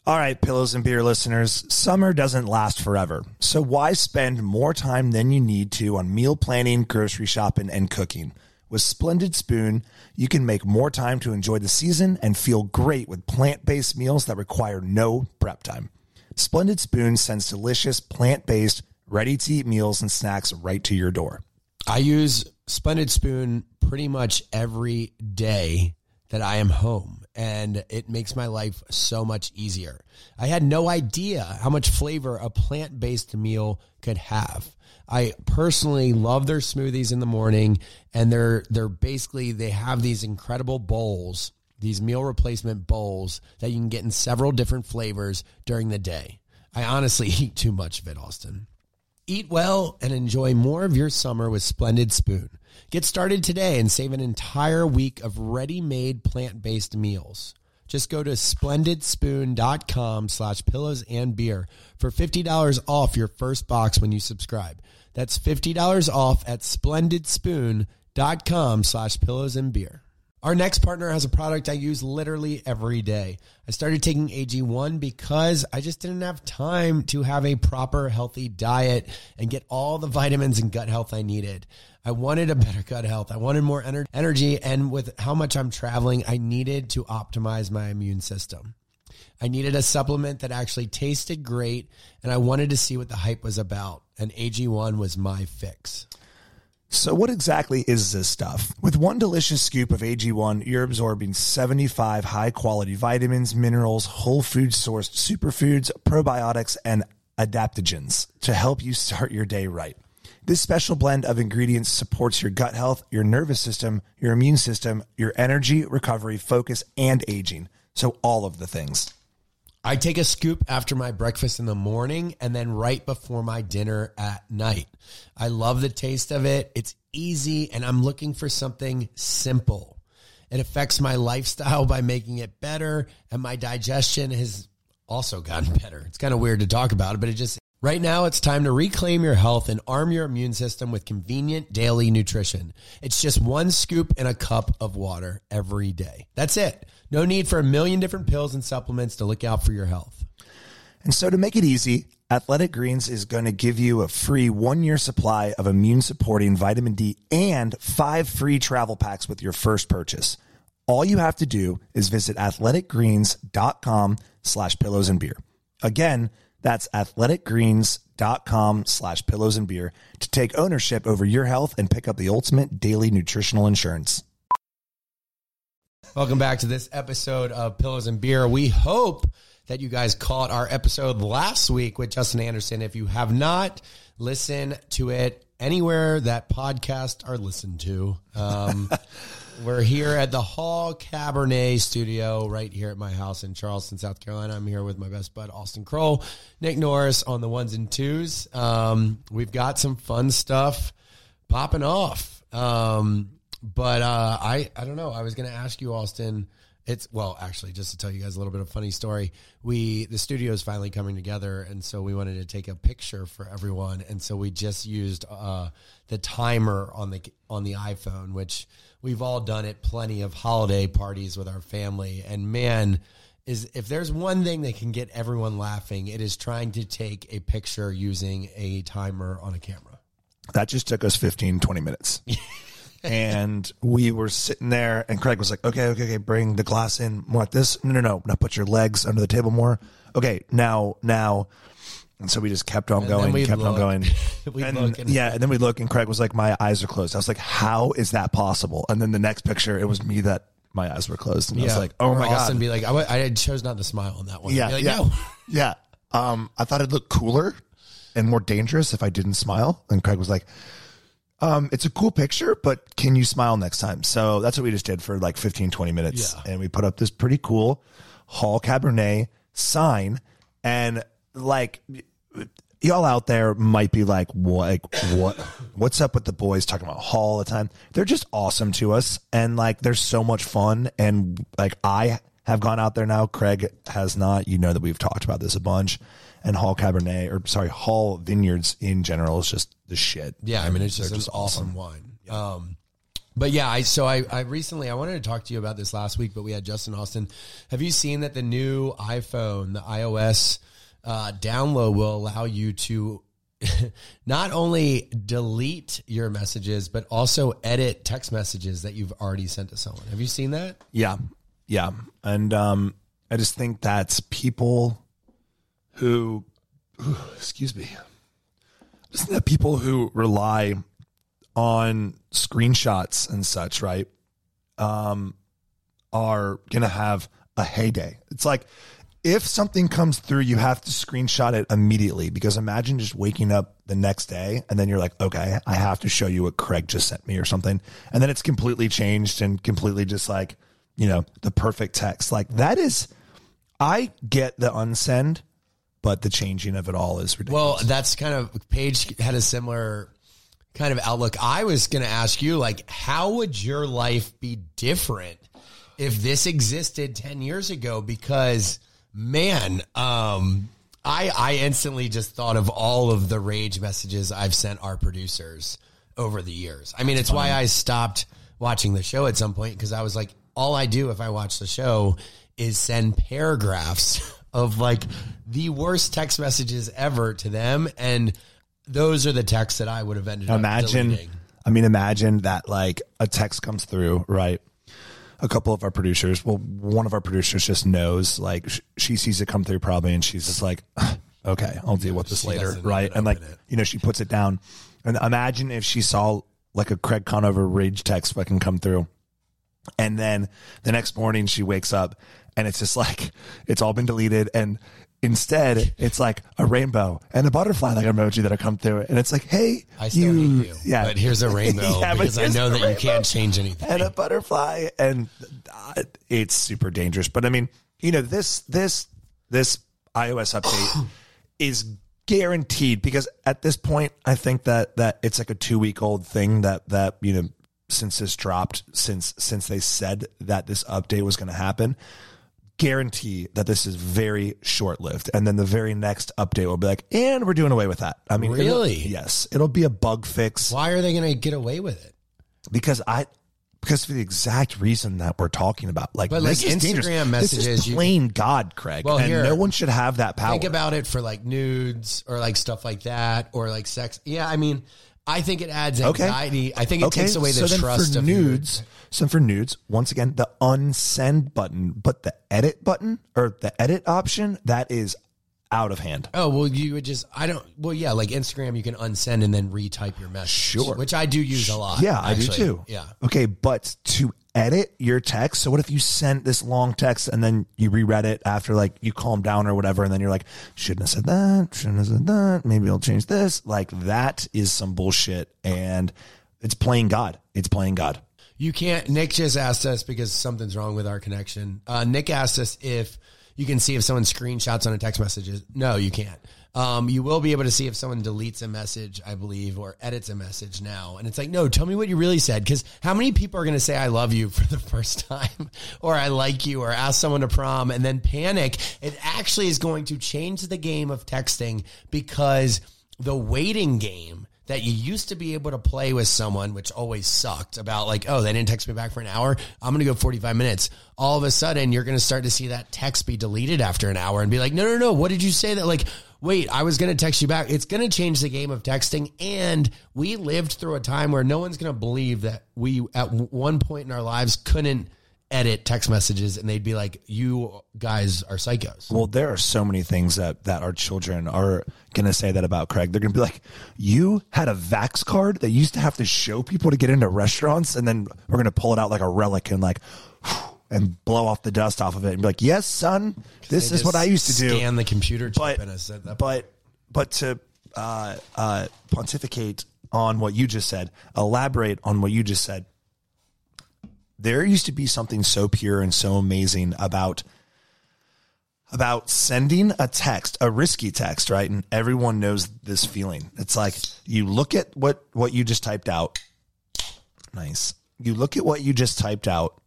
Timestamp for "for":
61.98-62.10, 128.34-128.48, 147.46-147.60, 149.64-149.70, 213.26-213.46, 265.02-265.18, 444.04-444.12, 451.06-451.20, 458.14-458.18, 459.28-459.40, 504.50-504.66, 519.12-519.20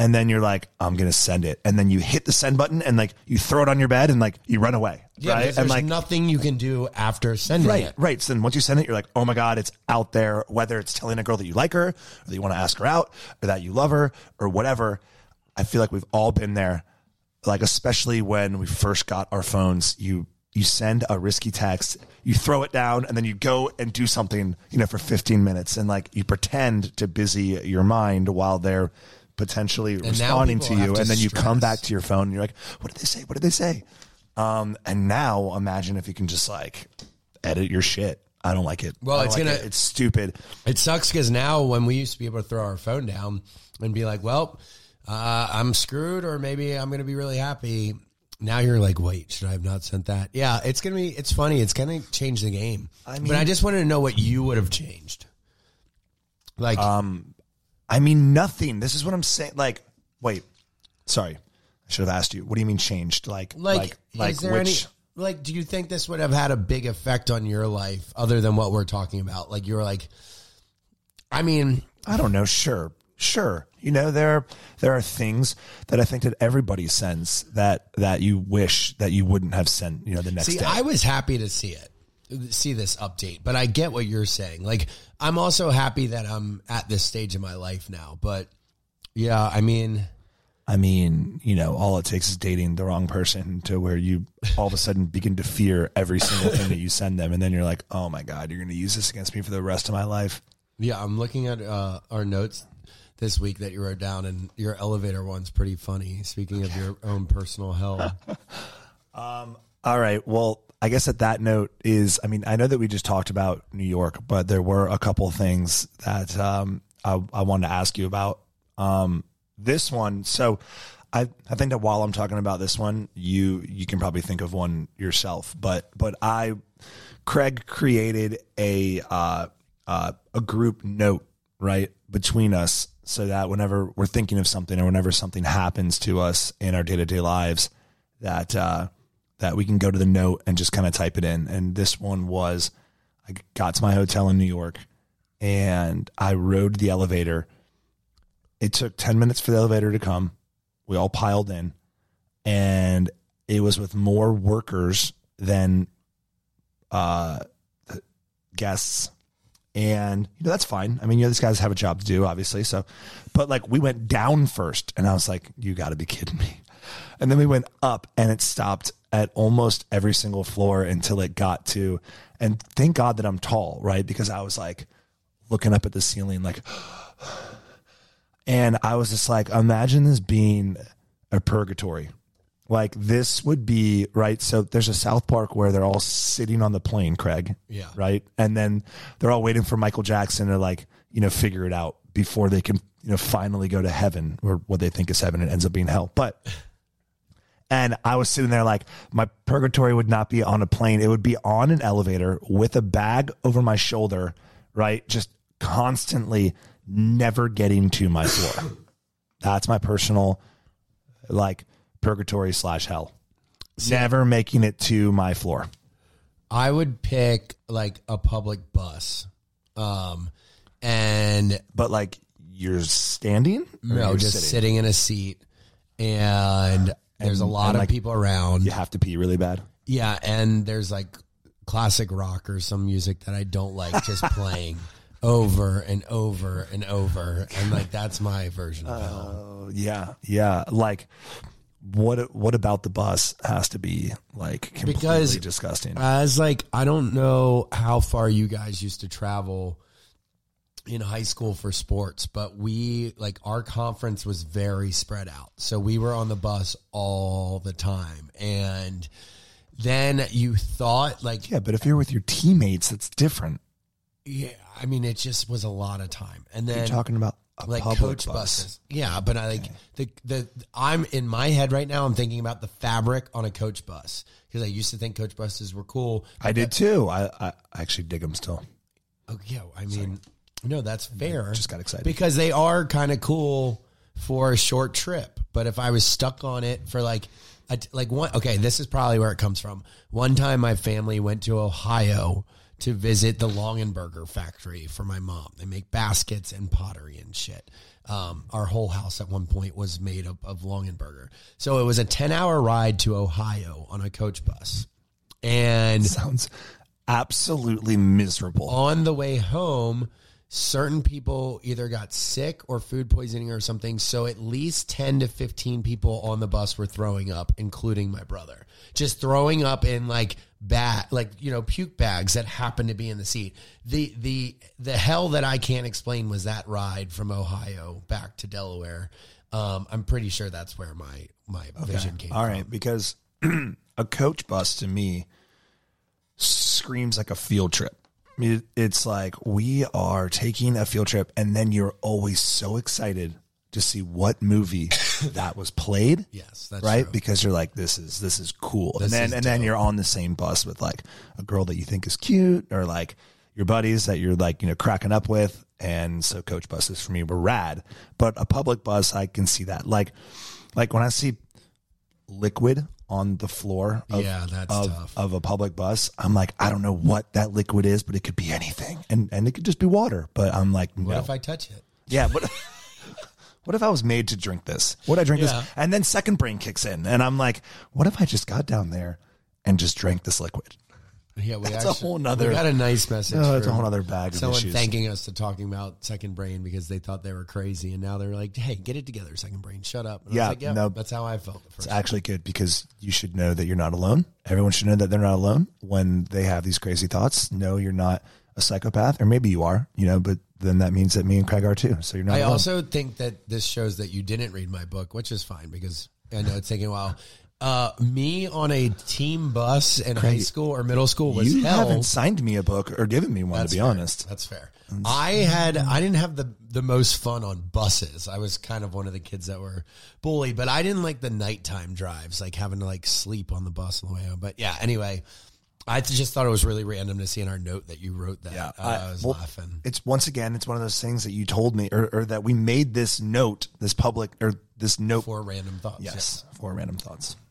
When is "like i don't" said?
246.38-247.14, 366.32-366.80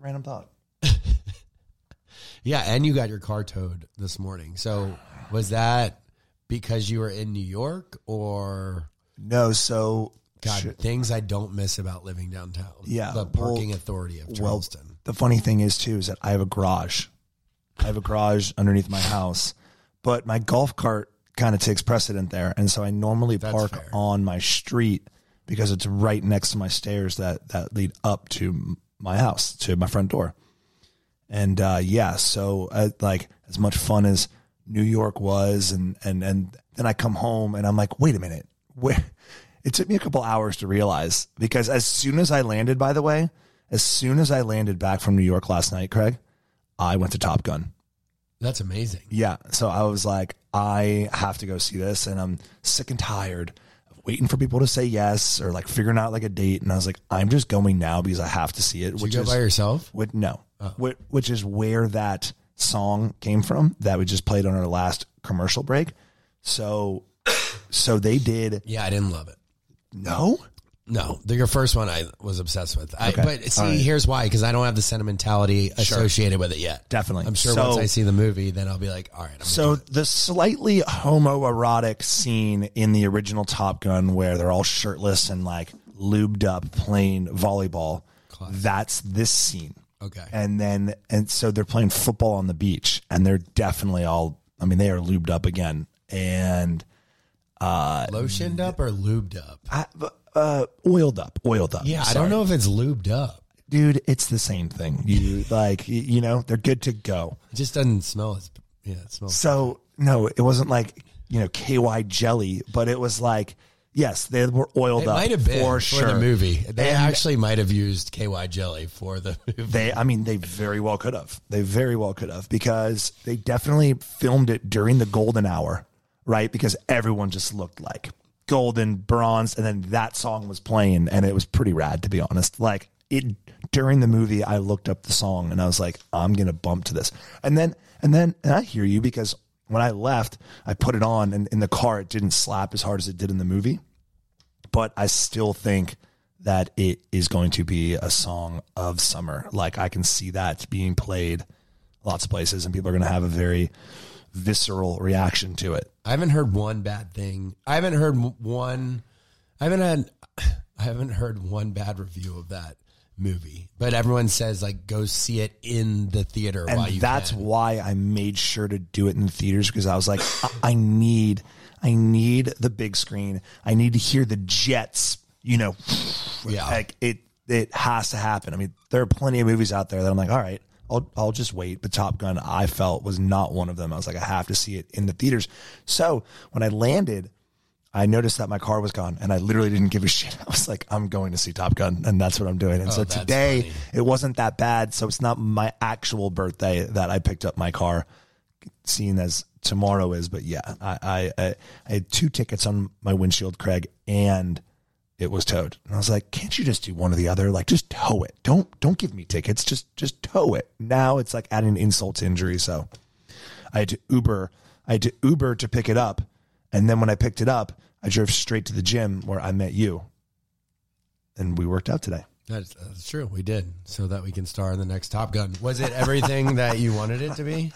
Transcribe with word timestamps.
random 0.00 0.22
thought 0.22 0.48
Yeah, 2.42 2.60
and 2.66 2.86
you 2.86 2.94
got 2.94 3.10
your 3.10 3.18
car 3.18 3.44
towed 3.44 3.86
this 3.98 4.18
morning. 4.18 4.56
So 4.56 4.96
was 5.30 5.50
that 5.50 6.00
because 6.48 6.88
you 6.88 7.00
were 7.00 7.10
in 7.10 7.32
New 7.34 7.44
York 7.44 7.98
or 8.06 8.88
no 9.18 9.52
so 9.52 10.12
God, 10.40 10.62
shit. 10.62 10.78
things 10.78 11.10
I 11.10 11.20
don't 11.20 11.52
miss 11.54 11.78
about 11.78 12.02
living 12.04 12.30
downtown. 12.30 12.72
Yeah, 12.86 13.12
The 13.12 13.26
parking 13.26 13.68
well- 13.68 13.76
authority 13.76 14.20
of 14.20 14.40
well 14.40 14.62
the 15.04 15.12
funny 15.12 15.38
thing 15.38 15.60
is 15.60 15.76
too 15.78 15.96
is 15.98 16.06
that 16.08 16.18
i 16.22 16.30
have 16.30 16.40
a 16.42 16.46
garage 16.46 17.06
i 17.78 17.84
have 17.84 17.96
a 17.96 18.00
garage 18.02 18.52
underneath 18.58 18.88
my 18.90 19.00
house 19.00 19.54
but 20.02 20.26
my 20.26 20.38
golf 20.38 20.76
cart 20.76 21.10
kind 21.38 21.54
of 21.54 21.60
takes 21.60 21.80
precedent 21.82 22.30
there 22.30 22.52
and 22.58 22.70
so 22.70 22.82
i 22.82 22.90
normally 22.90 23.36
That's 23.38 23.52
park 23.52 23.70
fair. 23.72 23.88
on 23.94 24.24
my 24.24 24.38
street 24.38 25.08
because 25.46 25.72
it's 25.72 25.86
right 25.86 26.22
next 26.22 26.50
to 26.50 26.58
my 26.58 26.68
stairs 26.68 27.16
that 27.16 27.48
that 27.48 27.72
lead 27.74 27.92
up 28.04 28.28
to 28.30 28.76
my 29.00 29.18
house 29.18 29.56
to 29.56 29.76
my 29.76 29.86
front 29.86 30.10
door 30.10 30.34
and 31.30 31.60
uh, 31.60 31.78
yeah, 31.80 32.16
so 32.16 32.68
uh, 32.72 32.90
like 33.00 33.28
as 33.48 33.58
much 33.58 33.76
fun 33.76 34.04
as 34.04 34.28
New 34.66 34.82
York 34.82 35.20
was, 35.20 35.70
and 35.70 35.96
and 36.02 36.24
and 36.24 36.56
then 36.74 36.86
I 36.86 36.92
come 36.92 37.14
home 37.14 37.54
and 37.54 37.66
I'm 37.66 37.76
like, 37.76 38.00
wait 38.00 38.16
a 38.16 38.20
minute, 38.20 38.46
where? 38.74 39.02
It 39.62 39.74
took 39.74 39.90
me 39.90 39.94
a 39.94 39.98
couple 39.98 40.22
hours 40.22 40.56
to 40.56 40.66
realize 40.66 41.28
because 41.38 41.68
as 41.68 41.84
soon 41.84 42.18
as 42.18 42.30
I 42.30 42.40
landed, 42.40 42.78
by 42.78 42.94
the 42.94 43.02
way, 43.02 43.28
as 43.70 43.82
soon 43.82 44.18
as 44.18 44.30
I 44.30 44.40
landed 44.40 44.78
back 44.78 45.02
from 45.02 45.16
New 45.16 45.22
York 45.22 45.50
last 45.50 45.70
night, 45.70 45.90
Craig, 45.90 46.16
I 46.78 46.96
went 46.96 47.12
to 47.12 47.18
Top 47.18 47.42
Gun. 47.42 47.74
That's 48.40 48.60
amazing. 48.60 49.02
Yeah, 49.10 49.36
so 49.50 49.68
I 49.68 49.82
was 49.82 50.06
like, 50.06 50.34
I 50.54 51.10
have 51.12 51.36
to 51.38 51.46
go 51.46 51.58
see 51.58 51.76
this, 51.76 52.06
and 52.06 52.18
I'm 52.18 52.38
sick 52.62 52.88
and 52.90 52.98
tired 52.98 53.52
waiting 54.04 54.26
for 54.26 54.36
people 54.36 54.60
to 54.60 54.66
say 54.66 54.84
yes 54.84 55.40
or 55.40 55.52
like 55.52 55.68
figuring 55.68 55.98
out 55.98 56.12
like 56.12 56.24
a 56.24 56.28
date, 56.28 56.62
and 56.62 56.72
I 56.72 56.76
was 56.76 56.86
like, 56.86 56.98
I'm 57.10 57.28
just 57.28 57.48
going 57.48 57.78
now 57.78 58.02
because 58.02 58.20
I 58.20 58.26
have 58.26 58.52
to 58.54 58.62
see 58.62 58.82
it. 58.84 58.92
Did 58.92 59.02
which 59.02 59.14
you 59.14 59.18
go 59.20 59.22
is 59.22 59.28
by 59.28 59.36
yourself? 59.36 59.90
which, 59.92 60.14
no, 60.14 60.40
oh. 60.60 60.74
which, 60.76 60.96
which 61.08 61.30
is 61.30 61.44
where 61.44 61.88
that 61.88 62.32
song 62.56 63.14
came 63.20 63.42
from 63.42 63.76
that 63.80 63.98
we 63.98 64.04
just 64.04 64.24
played 64.24 64.46
on 64.46 64.54
our 64.54 64.66
last 64.66 65.06
commercial 65.22 65.62
break. 65.62 65.88
So, 66.42 67.04
so 67.70 67.98
they 67.98 68.18
did 68.18 68.62
Yeah, 68.64 68.84
I 68.84 68.90
didn't 68.90 69.10
love 69.10 69.28
it. 69.28 69.36
no. 69.92 70.38
No, 70.90 71.20
the, 71.24 71.36
your 71.36 71.46
first 71.46 71.76
one 71.76 71.88
I 71.88 72.04
was 72.20 72.40
obsessed 72.40 72.76
with. 72.76 72.94
I, 72.98 73.10
Okay. 73.10 73.22
But 73.22 73.44
see, 73.52 73.60
All 73.62 73.68
right. 73.68 73.78
here's 73.80 74.06
why 74.06 74.24
because 74.24 74.42
I 74.42 74.52
don't 74.52 74.64
have 74.64 74.74
the 74.74 74.82
sentimentality 74.82 75.70
associated 75.70 76.38
with 76.38 76.52
it 76.52 76.58
yet. 76.58 76.88
Definitely. 76.88 77.26
I'm 77.26 77.34
sure 77.34 77.54
So- 77.54 77.68
once 77.68 77.78
I 77.78 77.86
see 77.86 78.02
the 78.02 78.12
movie, 78.12 78.50
then 78.50 78.68
I'll 78.68 78.78
be 78.78 78.90
like, 78.90 79.08
all 79.16 79.22
right. 79.24 79.30
I'm 79.34 79.40
So 79.46 79.76
the 79.76 80.04
slightly 80.04 80.80
homoerotic 80.80 82.02
scene 82.02 82.64
in 82.74 82.92
the 82.92 83.06
original 83.06 83.44
Top 83.44 83.80
Gun 83.80 84.14
where 84.14 84.36
they're 84.36 84.50
all 84.52 84.64
shirtless 84.64 85.30
and 85.30 85.44
like 85.44 85.70
lubed 85.98 86.44
up 86.44 86.70
playing 86.72 87.28
volleyball, 87.28 88.02
that's 88.50 89.00
this 89.02 89.30
scene. 89.30 89.74
Okay. 90.02 90.24
And 90.32 90.58
then 90.60 90.94
and 91.10 91.30
so 91.30 91.50
they're 91.50 91.64
playing 91.64 91.90
football 91.90 92.34
on 92.34 92.46
the 92.46 92.54
beach 92.54 93.02
and 93.10 93.26
they're 93.26 93.38
definitely 93.38 94.04
all 94.04 94.40
I 94.58 94.64
mean 94.64 94.78
they 94.78 94.90
are 94.90 94.98
lubed 94.98 95.28
up 95.30 95.44
again 95.46 95.86
and 96.08 96.82
uh, 97.60 98.06
lotioned 98.06 98.60
up 98.60 98.80
or 98.80 98.90
lubed 98.90 99.36
up. 99.36 99.60
I, 99.70 99.84
uh 100.40 100.66
oiled 100.86 101.18
up, 101.18 101.38
oiled 101.46 101.74
up. 101.74 101.82
Yeah, 101.84 102.02
I 102.06 102.14
don't 102.14 102.30
know 102.30 102.42
if 102.42 102.50
it's 102.50 102.66
lubed 102.66 103.08
up. 103.10 103.42
dude. 103.68 104.00
It's 104.06 104.26
the 104.26 104.38
same 104.38 104.68
thing. 104.68 105.02
You 105.06 105.44
like, 105.50 105.80
y- 105.88 105.94
you 106.14 106.20
know, 106.20 106.42
they're 106.46 106.56
good 106.56 106.82
to 106.82 106.92
go. 106.92 107.36
It 107.52 107.56
just 107.56 107.74
doesn't 107.74 108.02
smell 108.02 108.36
as. 108.36 108.50
Yeah, 108.84 108.94
it 109.04 109.12
smells. 109.12 109.36
So 109.36 109.80
no, 109.98 110.26
it 110.26 110.40
wasn't 110.40 110.70
like 110.70 111.04
you 111.28 111.38
know, 111.40 111.48
KY 111.48 112.02
jelly, 112.08 112.62
but 112.72 112.88
it 112.88 112.98
was 112.98 113.20
like, 113.20 113.54
yes, 113.92 114.26
they 114.26 114.46
were 114.46 114.68
oiled 114.76 115.02
It 115.04 115.08
up 115.08 115.14
might 115.16 115.30
have 115.30 115.44
been 115.44 115.60
for 115.60 115.74
for, 115.74 115.80
sure. 115.80 116.08
the 116.14 116.18
movie. 116.18 116.54
They 116.68 116.88
And- 116.88 116.98
actually 116.98 117.36
might 117.36 117.58
have 117.58 117.70
used 117.70 118.10
KY 118.10 118.48
jelly 118.48 118.86
for 118.86 119.20
the 119.20 119.36
movie. 119.46 119.62
They, 119.70 119.92
I 119.92 120.02
mean, 120.02 120.24
they 120.24 120.38
very 120.38 120.80
well 120.80 120.98
could 120.98 121.14
have. 121.14 121.40
They 121.48 121.62
very 121.62 121.94
well 121.94 122.14
could 122.14 122.30
have 122.30 122.48
because 122.48 123.12
they 123.24 123.36
definitely 123.36 123.94
filmed 123.94 124.50
it 124.50 124.68
during 124.70 124.98
the 124.98 125.06
golden 125.06 125.46
hour, 125.46 125.86
right? 126.26 126.50
Because 126.50 126.74
everyone 126.88 127.30
just 127.30 127.54
looked 127.54 127.80
like 127.80 128.08
golden, 128.50 128.96
bronze, 128.96 129.56
and 129.56 129.64
then 129.64 129.80
that 129.92 130.16
song 130.16 130.46
was 130.46 130.60
playing, 130.60 131.08
and 131.08 131.24
it 131.24 131.32
was 131.32 131.46
pretty 131.46 131.72
rad, 131.72 132.02
to 132.02 132.10
be 132.10 132.20
honest. 132.20 132.60
Like 132.60 132.90
it 133.08 133.24
during 133.72 134.00
the 134.00 134.06
movie, 134.06 134.44
I 134.44 134.58
looked 134.58 134.88
up 134.88 135.04
the 135.04 135.12
song 135.12 135.52
and 135.52 135.62
I 135.62 135.66
was 135.66 135.80
like, 135.80 135.98
I'm 136.12 136.34
gonna 136.34 136.52
bump 136.52 136.84
to 136.86 136.94
this, 136.94 137.12
and 137.42 137.56
then 137.56 137.74
and 138.02 138.12
then 138.12 138.34
and 138.44 138.52
I 138.52 138.60
hear 138.60 138.84
you 138.84 139.00
because 139.00 139.34
when 139.68 139.80
I 139.80 139.90
left, 139.90 140.36
I 140.66 140.74
put 140.74 140.94
it 140.94 141.02
on, 141.02 141.32
and 141.32 141.48
in 141.48 141.60
the 141.60 141.68
car, 141.68 142.00
it 142.00 142.08
didn't 142.08 142.32
slap 142.32 142.74
as 142.74 142.82
hard 142.82 143.00
as 143.00 143.08
it 143.08 143.16
did 143.16 143.30
in 143.30 143.38
the 143.38 143.44
movie 143.44 143.80
but 144.72 144.92
I 144.96 145.06
still 145.06 145.52
think 145.52 145.96
that 146.40 146.70
it 146.76 147.00
is 147.12 147.28
going 147.28 147.50
to 147.52 147.64
be 147.64 147.94
a 147.94 148.10
song 148.10 148.62
of 148.76 149.00
summer. 149.00 149.48
Like 149.52 149.78
I 149.78 149.88
can 149.88 150.04
see 150.04 150.30
that 150.30 150.68
being 150.70 150.94
played 150.94 151.44
lots 152.04 152.24
of 152.24 152.30
places, 152.30 152.64
and 152.64 152.74
people 152.74 152.88
are 152.88 152.92
going 152.92 153.02
to 153.02 153.08
have 153.08 153.22
a 153.22 153.28
very 153.28 153.70
visceral 154.32 154.98
reaction 154.98 155.54
to 155.56 155.74
it. 155.74 155.90
I 156.04 156.10
haven't 156.10 156.30
heard 156.30 156.54
one 156.54 156.82
bad 156.82 157.12
thing. 157.12 157.54
I 157.66 157.74
haven't 157.76 157.94
heard 157.94 158.16
one. 158.38 159.02
I 159.60 159.64
haven't 159.64 159.80
had. 159.80 160.10
I 160.78 160.82
haven't 160.82 161.10
heard 161.10 161.42
one 161.42 161.72
bad 161.72 161.98
review 161.98 162.38
of 162.38 162.48
that 162.48 162.76
movie. 163.18 163.68
But 163.78 163.92
everyone 163.92 164.28
says 164.28 164.62
like 164.62 164.86
go 164.86 165.04
see 165.04 165.40
it 165.40 165.52
in 165.62 166.08
the 166.08 166.24
theater 166.24 166.64
And 166.68 166.98
that's 167.00 167.32
can. 167.32 167.40
why 167.40 167.78
I 167.78 167.92
made 167.92 168.38
sure 168.38 168.66
to 168.66 168.78
do 168.78 169.08
it 169.08 169.16
in 169.16 169.26
the 169.26 169.32
theaters 169.32 169.66
because 169.66 169.86
I 169.86 169.94
was 169.96 170.08
like, 170.08 170.20
I- 170.42 170.70
I 170.70 170.74
need, 170.74 171.42
I 171.82 171.92
need 171.92 172.46
the 172.60 172.70
big 172.70 172.96
screen. 172.96 173.42
I 173.64 173.74
need 173.74 173.92
to 173.92 173.98
hear 173.98 174.24
the 174.24 174.36
jets. 174.36 175.18
You 175.42 175.58
know, 175.58 175.76
Yeah. 176.48 176.66
like 176.66 176.94
it. 177.00 177.18
It 177.48 177.74
has 177.74 178.10
to 178.10 178.16
happen. 178.16 178.54
I 178.54 178.56
mean, 178.56 178.74
there 178.90 179.02
are 179.02 179.06
plenty 179.06 179.40
of 179.40 179.46
movies 179.48 179.72
out 179.72 179.88
there 179.88 180.02
that 180.02 180.08
I'm 180.10 180.16
like, 180.16 180.30
all 180.30 180.38
right, 180.38 180.62
I'll 180.90 181.10
I'll 181.16 181.32
just 181.32 181.52
wait. 181.54 181.80
But 181.82 181.92
Top 181.92 182.18
Gun, 182.18 182.38
I 182.38 182.66
felt 182.66 183.02
was 183.02 183.18
not 183.18 183.52
one 183.52 183.68
of 183.68 183.76
them. 183.76 183.92
I 183.92 183.96
was 183.96 184.06
like, 184.06 184.16
I 184.16 184.24
have 184.24 184.46
to 184.48 184.54
see 184.54 184.76
it 184.76 184.90
in 184.92 185.06
the 185.06 185.12
theaters. 185.12 185.48
So 185.84 186.24
when 186.52 186.62
I 186.62 186.68
landed, 186.68 187.30
I 187.92 188.06
noticed 188.06 188.38
that 188.38 188.48
my 188.48 188.58
car 188.58 188.80
was 188.80 188.92
gone, 188.92 189.18
and 189.20 189.32
I 189.32 189.38
literally 189.38 189.70
didn't 189.70 189.88
give 189.88 190.04
a 190.04 190.08
shit. 190.18 190.36
I 190.40 190.44
was 190.50 190.68
like, 190.68 190.86
I'm 190.90 191.08
going 191.08 191.32
to 191.32 191.38
see 191.38 191.52
Top 191.52 191.74
Gun, 191.74 192.02
and 192.06 192.20
that's 192.20 192.38
what 192.40 192.48
I'm 192.48 192.58
doing. 192.58 192.80
And 192.80 192.88
oh, 192.88 192.92
so 192.92 193.00
Oh, 193.00 193.04
that's 193.04 193.16
today, 193.20 193.62
funny. 193.62 193.74
it 193.94 194.00
wasn't 194.02 194.36
that 194.36 194.58
bad. 194.58 194.94
So 194.94 195.06
it's 195.06 195.20
not 195.20 195.38
my 195.38 195.72
actual 195.80 196.30
birthday 196.30 196.80
that 196.84 197.10
I 197.10 197.18
picked 197.18 197.44
up 197.44 197.56
my 197.56 197.70
car, 197.70 198.06
seeing 198.84 199.18
as 199.18 199.44
tomorrow 199.60 200.12
is. 200.12 200.28
But 200.28 200.42
yeah, 200.42 200.60
I 200.80 200.98
I, 201.02 201.32
I, 201.38 201.54
I 201.88 201.92
had 201.92 202.10
two 202.10 202.28
tickets 202.28 202.66
on 202.66 202.90
my 203.02 203.12
windshield, 203.14 203.58
Craig, 203.58 203.88
and 204.06 204.60
it 205.20 205.30
was 205.30 205.44
towed. 205.44 205.76
And 205.84 205.94
I 205.94 205.98
was 205.98 206.10
like, 206.10 206.30
can't 206.30 206.58
you 206.58 206.64
just 206.64 206.84
do 206.84 206.94
one 206.94 207.12
or 207.12 207.16
the 207.16 207.28
other? 207.28 207.50
Like, 207.50 207.66
just 207.66 207.90
tow 207.90 208.22
it. 208.22 208.34
Don't 208.42 208.68
don't 208.80 208.98
give 208.98 209.14
me 209.14 209.24
tickets. 209.24 209.62
Just 209.62 209.94
just 209.94 210.20
tow 210.22 210.54
it. 210.54 210.68
Now 210.80 211.18
it's 211.18 211.34
like 211.34 211.46
adding 211.50 211.76
insult 211.76 212.16
to 212.16 212.26
injury. 212.26 212.58
So 212.58 212.88
I 213.72 213.80
had 213.80 213.90
to 213.90 213.98
Uber. 214.08 214.50
I 214.88 214.92
had 214.92 215.02
to 215.02 215.12
Uber 215.22 215.54
to 215.56 215.68
pick 215.68 215.88
it 215.88 215.96
up, 215.96 216.22
and 216.72 216.90
then 216.90 216.98
when 216.98 217.10
I 217.10 217.14
picked 217.14 217.40
it 217.40 217.48
up, 217.48 217.80
I 218.02 218.08
drove 218.08 218.30
straight 218.30 218.64
to 218.66 218.72
the 218.72 218.82
gym 218.82 219.20
where 219.22 219.38
I 219.38 219.52
met 219.52 219.72
you, 219.72 220.02
and 221.36 221.56
we 221.56 221.66
worked 221.66 221.88
out 221.88 222.02
today. 222.02 222.24
That's, 222.48 222.74
that's 222.74 223.08
true. 223.08 223.26
We 223.26 223.42
did 223.42 223.72
so 223.84 224.08
that 224.08 224.24
we 224.24 224.32
can 224.32 224.44
star 224.44 224.72
in 224.72 224.80
the 224.80 224.84
next 224.84 225.10
Top 225.10 225.32
Gun. 225.32 225.54
Was 225.60 225.78
it 225.78 225.92
everything 225.92 226.54
that 226.56 226.80
you 226.80 226.92
wanted 226.92 227.22
it 227.22 227.34
to 227.34 227.44
be? 227.44 227.72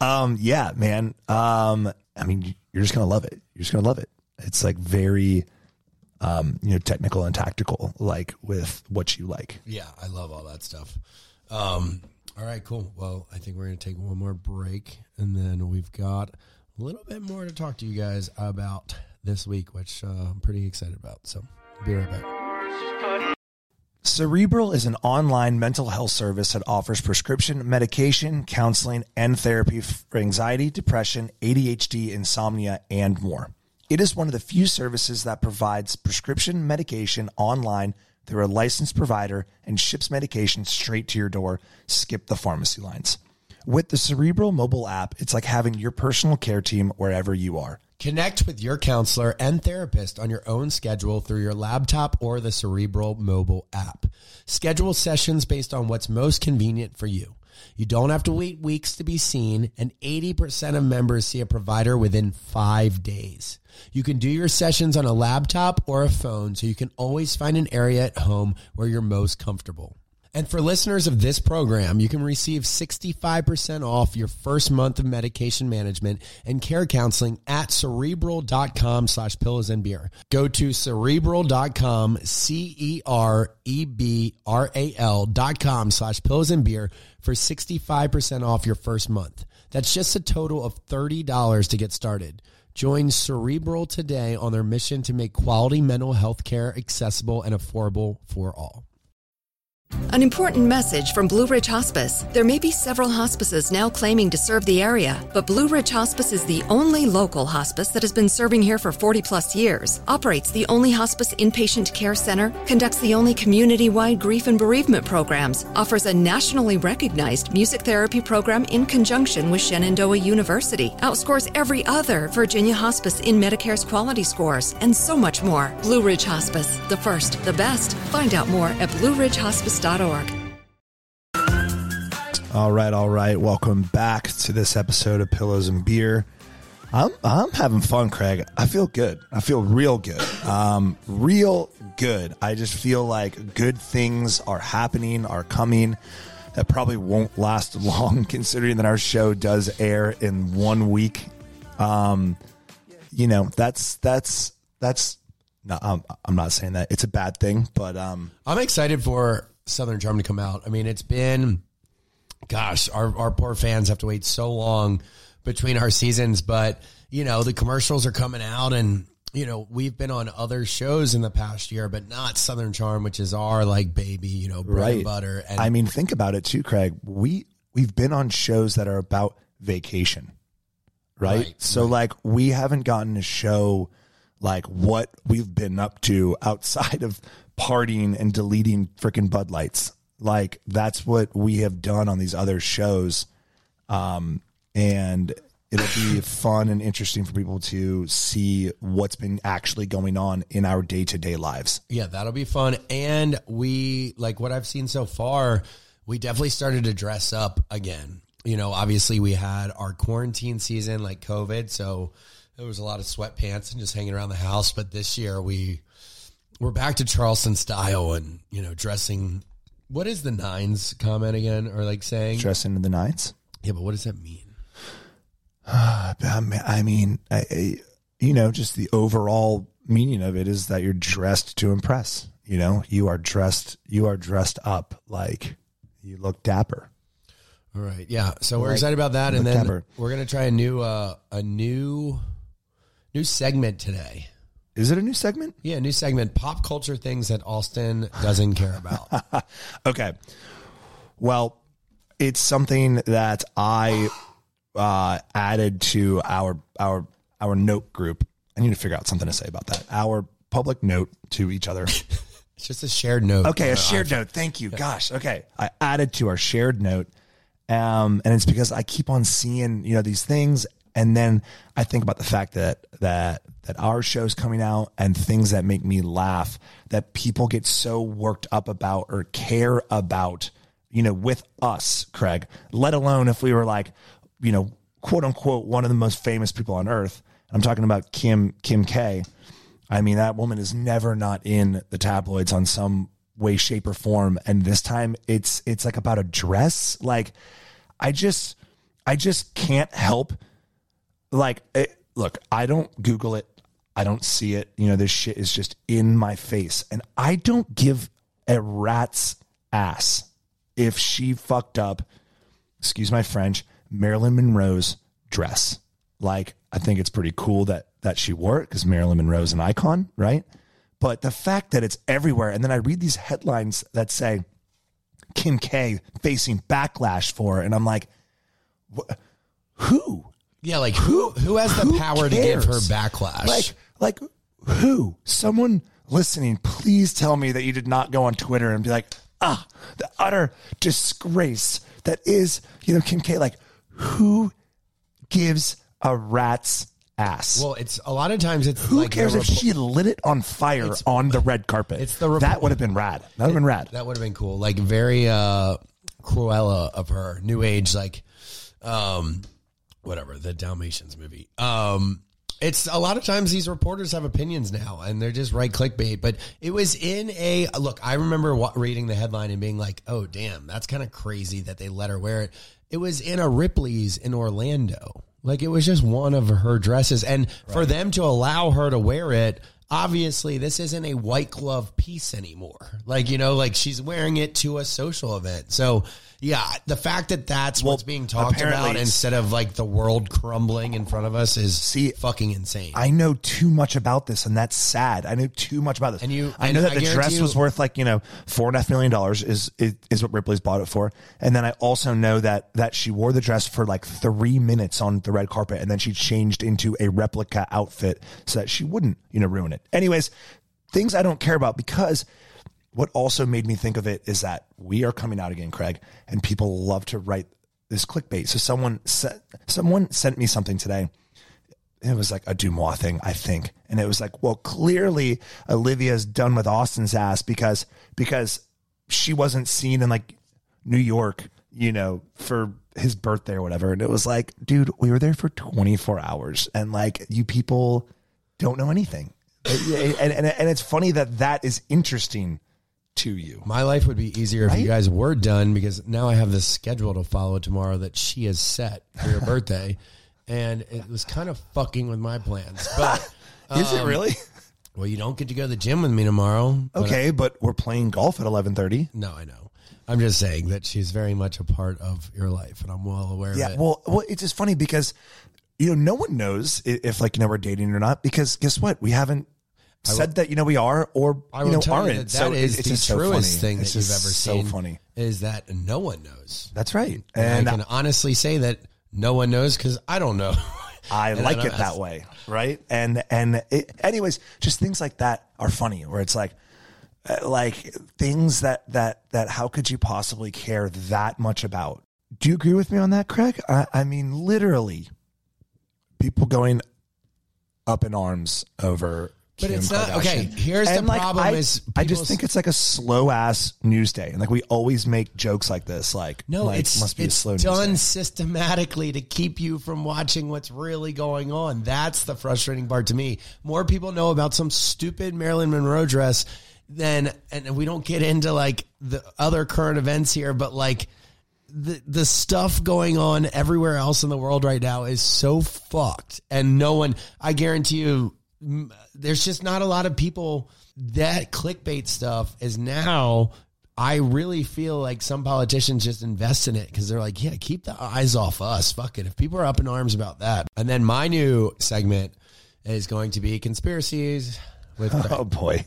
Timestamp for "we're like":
238.60-238.74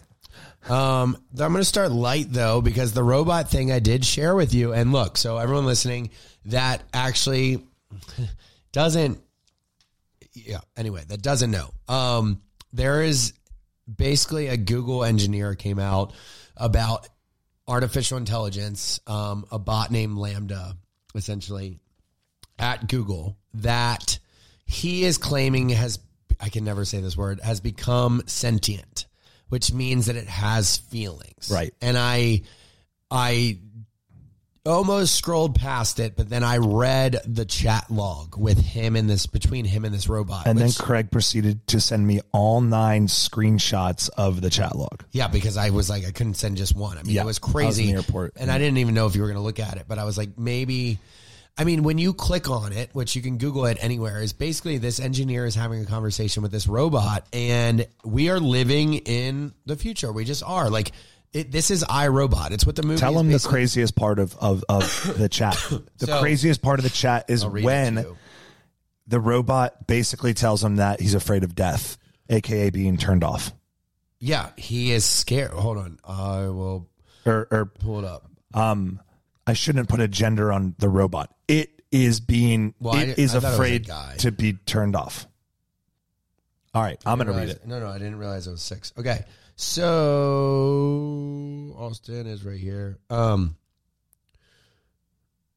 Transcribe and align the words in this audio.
Um, 0.69 1.17
I'm 1.31 1.51
going 1.51 1.55
to 1.55 1.65
start 1.65 1.91
light 1.91 2.27
though 2.29 2.61
because 2.61 2.93
the 2.93 3.03
robot 3.03 3.49
thing 3.49 3.71
I 3.71 3.79
did 3.79 4.03
share 4.05 4.35
with 4.35 4.53
you. 4.53 4.73
And 4.73 4.91
look, 4.91 5.17
so 5.17 5.37
everyone 5.37 5.65
listening, 5.65 6.09
that 6.45 6.83
actually 6.93 7.63
doesn't. 8.71 9.19
Yeah. 10.33 10.59
Anyway, 10.75 11.03
that 11.07 11.21
doesn't 11.21 11.51
know. 11.51 11.71
Um, 11.87 12.41
there 12.73 13.03
is 13.03 13.33
basically 13.93 14.47
a 14.47 14.57
Google 14.57 15.03
engineer 15.03 15.55
came 15.55 15.79
out 15.79 16.13
about 16.55 17.07
artificial 17.67 18.17
intelligence, 18.17 18.99
um, 19.07 19.45
a 19.51 19.59
bot 19.59 19.91
named 19.91 20.17
LaMDA, 20.17 20.75
essentially 21.15 21.79
at 22.59 22.87
Google 22.87 23.37
that 23.55 24.19
he 24.65 25.03
is 25.03 25.17
claiming 25.17 25.69
has 25.69 25.99
I 26.39 26.49
can 26.49 26.63
never 26.63 26.85
say 26.85 27.01
this 27.01 27.17
word 27.17 27.39
has 27.41 27.59
become 27.61 28.21
sentient, 28.27 29.07
which 29.49 29.73
means 29.73 30.05
that 30.05 30.15
it 30.15 30.27
has 30.27 30.77
feelings. 30.77 31.49
Right. 31.51 31.73
And 31.81 31.97
I 31.97 32.41
I 33.09 33.59
almost 34.67 35.15
scrolled 35.15 35.55
past 35.55 35.99
it, 35.99 36.15
but 36.15 36.29
then 36.29 36.43
I 36.43 36.57
read 36.57 37.17
the 37.25 37.45
chat 37.45 37.89
log 37.89 38.37
with 38.37 38.59
him 38.59 38.95
and 38.95 39.09
this 39.09 39.25
between 39.25 39.65
him 39.65 39.85
and 39.85 39.93
this 39.93 40.07
robot. 40.09 40.45
And 40.45 40.57
then 40.59 40.71
Craig 40.71 41.09
proceeded 41.11 41.65
to 41.67 41.79
send 41.81 42.05
me 42.05 42.21
all 42.31 42.61
nine 42.61 43.07
screenshots 43.07 44.09
of 44.17 44.41
the 44.41 44.49
chat 44.49 44.75
log. 44.75 45.03
Yeah, 45.11 45.27
because 45.27 45.57
I 45.57 45.71
was 45.71 45.89
like, 45.89 46.05
I 46.05 46.11
couldn't 46.11 46.35
send 46.35 46.57
just 46.57 46.75
one. 46.75 46.97
I 46.97 47.03
mean, 47.03 47.15
Yeah, 47.15 47.23
it 47.23 47.25
was 47.25 47.39
I 47.41 47.45
was 47.45 47.53
crazy. 47.53 47.83
in 47.83 47.89
the 47.89 47.95
airport. 47.95 48.33
and 48.35 48.51
I 48.51 48.57
didn't 48.57 48.77
even 48.77 48.93
know 48.93 49.07
if 49.07 49.15
you 49.15 49.21
were 49.21 49.27
going 49.27 49.37
to 49.37 49.43
look 49.43 49.59
at 49.59 49.77
it, 49.77 49.85
but 49.87 49.97
I 49.97 50.03
was 50.03 50.17
like, 50.17 50.37
maybe. 50.37 50.99
I 51.59 51.63
mean, 51.63 51.81
when 51.81 51.97
you 51.97 52.13
click 52.13 52.51
on 52.51 52.71
it, 52.71 52.91
which 52.93 53.15
you 53.15 53.23
can 53.23 53.39
Google 53.39 53.65
it 53.65 53.79
anywhere, 53.81 54.21
is 54.21 54.31
basically 54.31 54.77
this 54.77 54.99
engineer 54.99 55.43
is 55.47 55.55
having 55.55 55.81
a 55.81 55.85
conversation 55.87 56.43
with 56.43 56.51
this 56.51 56.67
robot, 56.67 57.25
and 57.33 57.87
we 58.05 58.29
are 58.29 58.39
living 58.39 58.93
in 58.93 59.53
the 59.65 59.75
future. 59.75 60.11
We 60.11 60.23
just 60.23 60.43
are 60.43 60.69
like, 60.69 60.91
it, 61.37 61.51
this 61.51 61.71
is 61.71 61.83
iRobot. 61.83 62.51
It's 62.51 62.65
what 62.65 62.75
the 62.75 62.83
movie. 62.83 62.99
Tell 62.99 63.17
him 63.19 63.29
the 63.31 63.39
craziest 63.39 63.95
part 63.95 64.19
of, 64.19 64.35
of, 64.37 64.63
of 64.69 65.13
the 65.17 65.29
chat. 65.31 65.55
The 65.97 66.07
So- 66.07 66.19
craziest 66.21 66.61
part 66.61 66.79
of 66.79 66.83
the 66.83 66.89
chat 66.89 67.25
is 67.29 67.43
I'll 67.43 67.49
read 67.49 67.61
it 67.61 67.63
to 67.63 67.65
when 67.65 67.95
you. 67.97 68.17
the 69.07 69.19
robot 69.19 69.87
basically 69.87 70.33
tells 70.33 70.63
him 70.63 70.77
that 70.77 70.99
he's 70.99 71.13
afraid 71.13 71.43
of 71.43 71.55
death, 71.55 71.97
aka 72.29 72.69
being 72.69 72.97
turned 72.97 73.23
off. 73.23 73.53
Yeah, 74.19 74.49
he 74.57 74.91
is 74.91 75.05
scared. 75.05 75.51
Hold 75.51 75.77
on, 75.77 75.99
I 76.03 76.47
will 76.47 76.87
Or, 77.25 77.47
or 77.51 77.65
pull 77.65 77.99
it 77.99 78.05
up. 78.05 78.25
um, 78.53 78.99
I 79.45 79.53
shouldn't 79.53 79.87
put 79.89 79.99
a 79.99 80.07
gender 80.07 80.51
on 80.51 80.73
the 80.79 80.89
robot. 80.89 81.33
It 81.47 81.69
is 81.91 82.19
being, 82.19 82.73
Well, 82.79 82.95
I 82.95 83.03
it 83.03 83.19
is 83.19 83.35
I 83.35 83.39
thought 83.39 83.47
it 83.47 83.49
was 83.49 83.53
a 83.53 83.55
afraid 83.55 83.87
guy. 83.87 84.15
to 84.17 84.31
be 84.31 84.53
turned 84.53 84.95
off. 84.95 85.27
All 86.73 86.81
right, 86.83 86.99
I'm 87.05 87.17
going 87.17 87.27
to 87.27 87.33
read 87.33 87.49
it. 87.49 87.65
No, 87.65 87.79
no, 87.79 87.87
I 87.87 87.97
didn't 87.97 88.17
realize 88.17 88.45
it 88.47 88.51
was 88.51 88.61
six. 88.61 88.91
Okay, 88.97 89.23
so 89.57 91.73
Austen 91.77 92.27
is 92.27 92.45
right 92.45 92.59
here. 92.59 92.97
Um, 93.09 93.55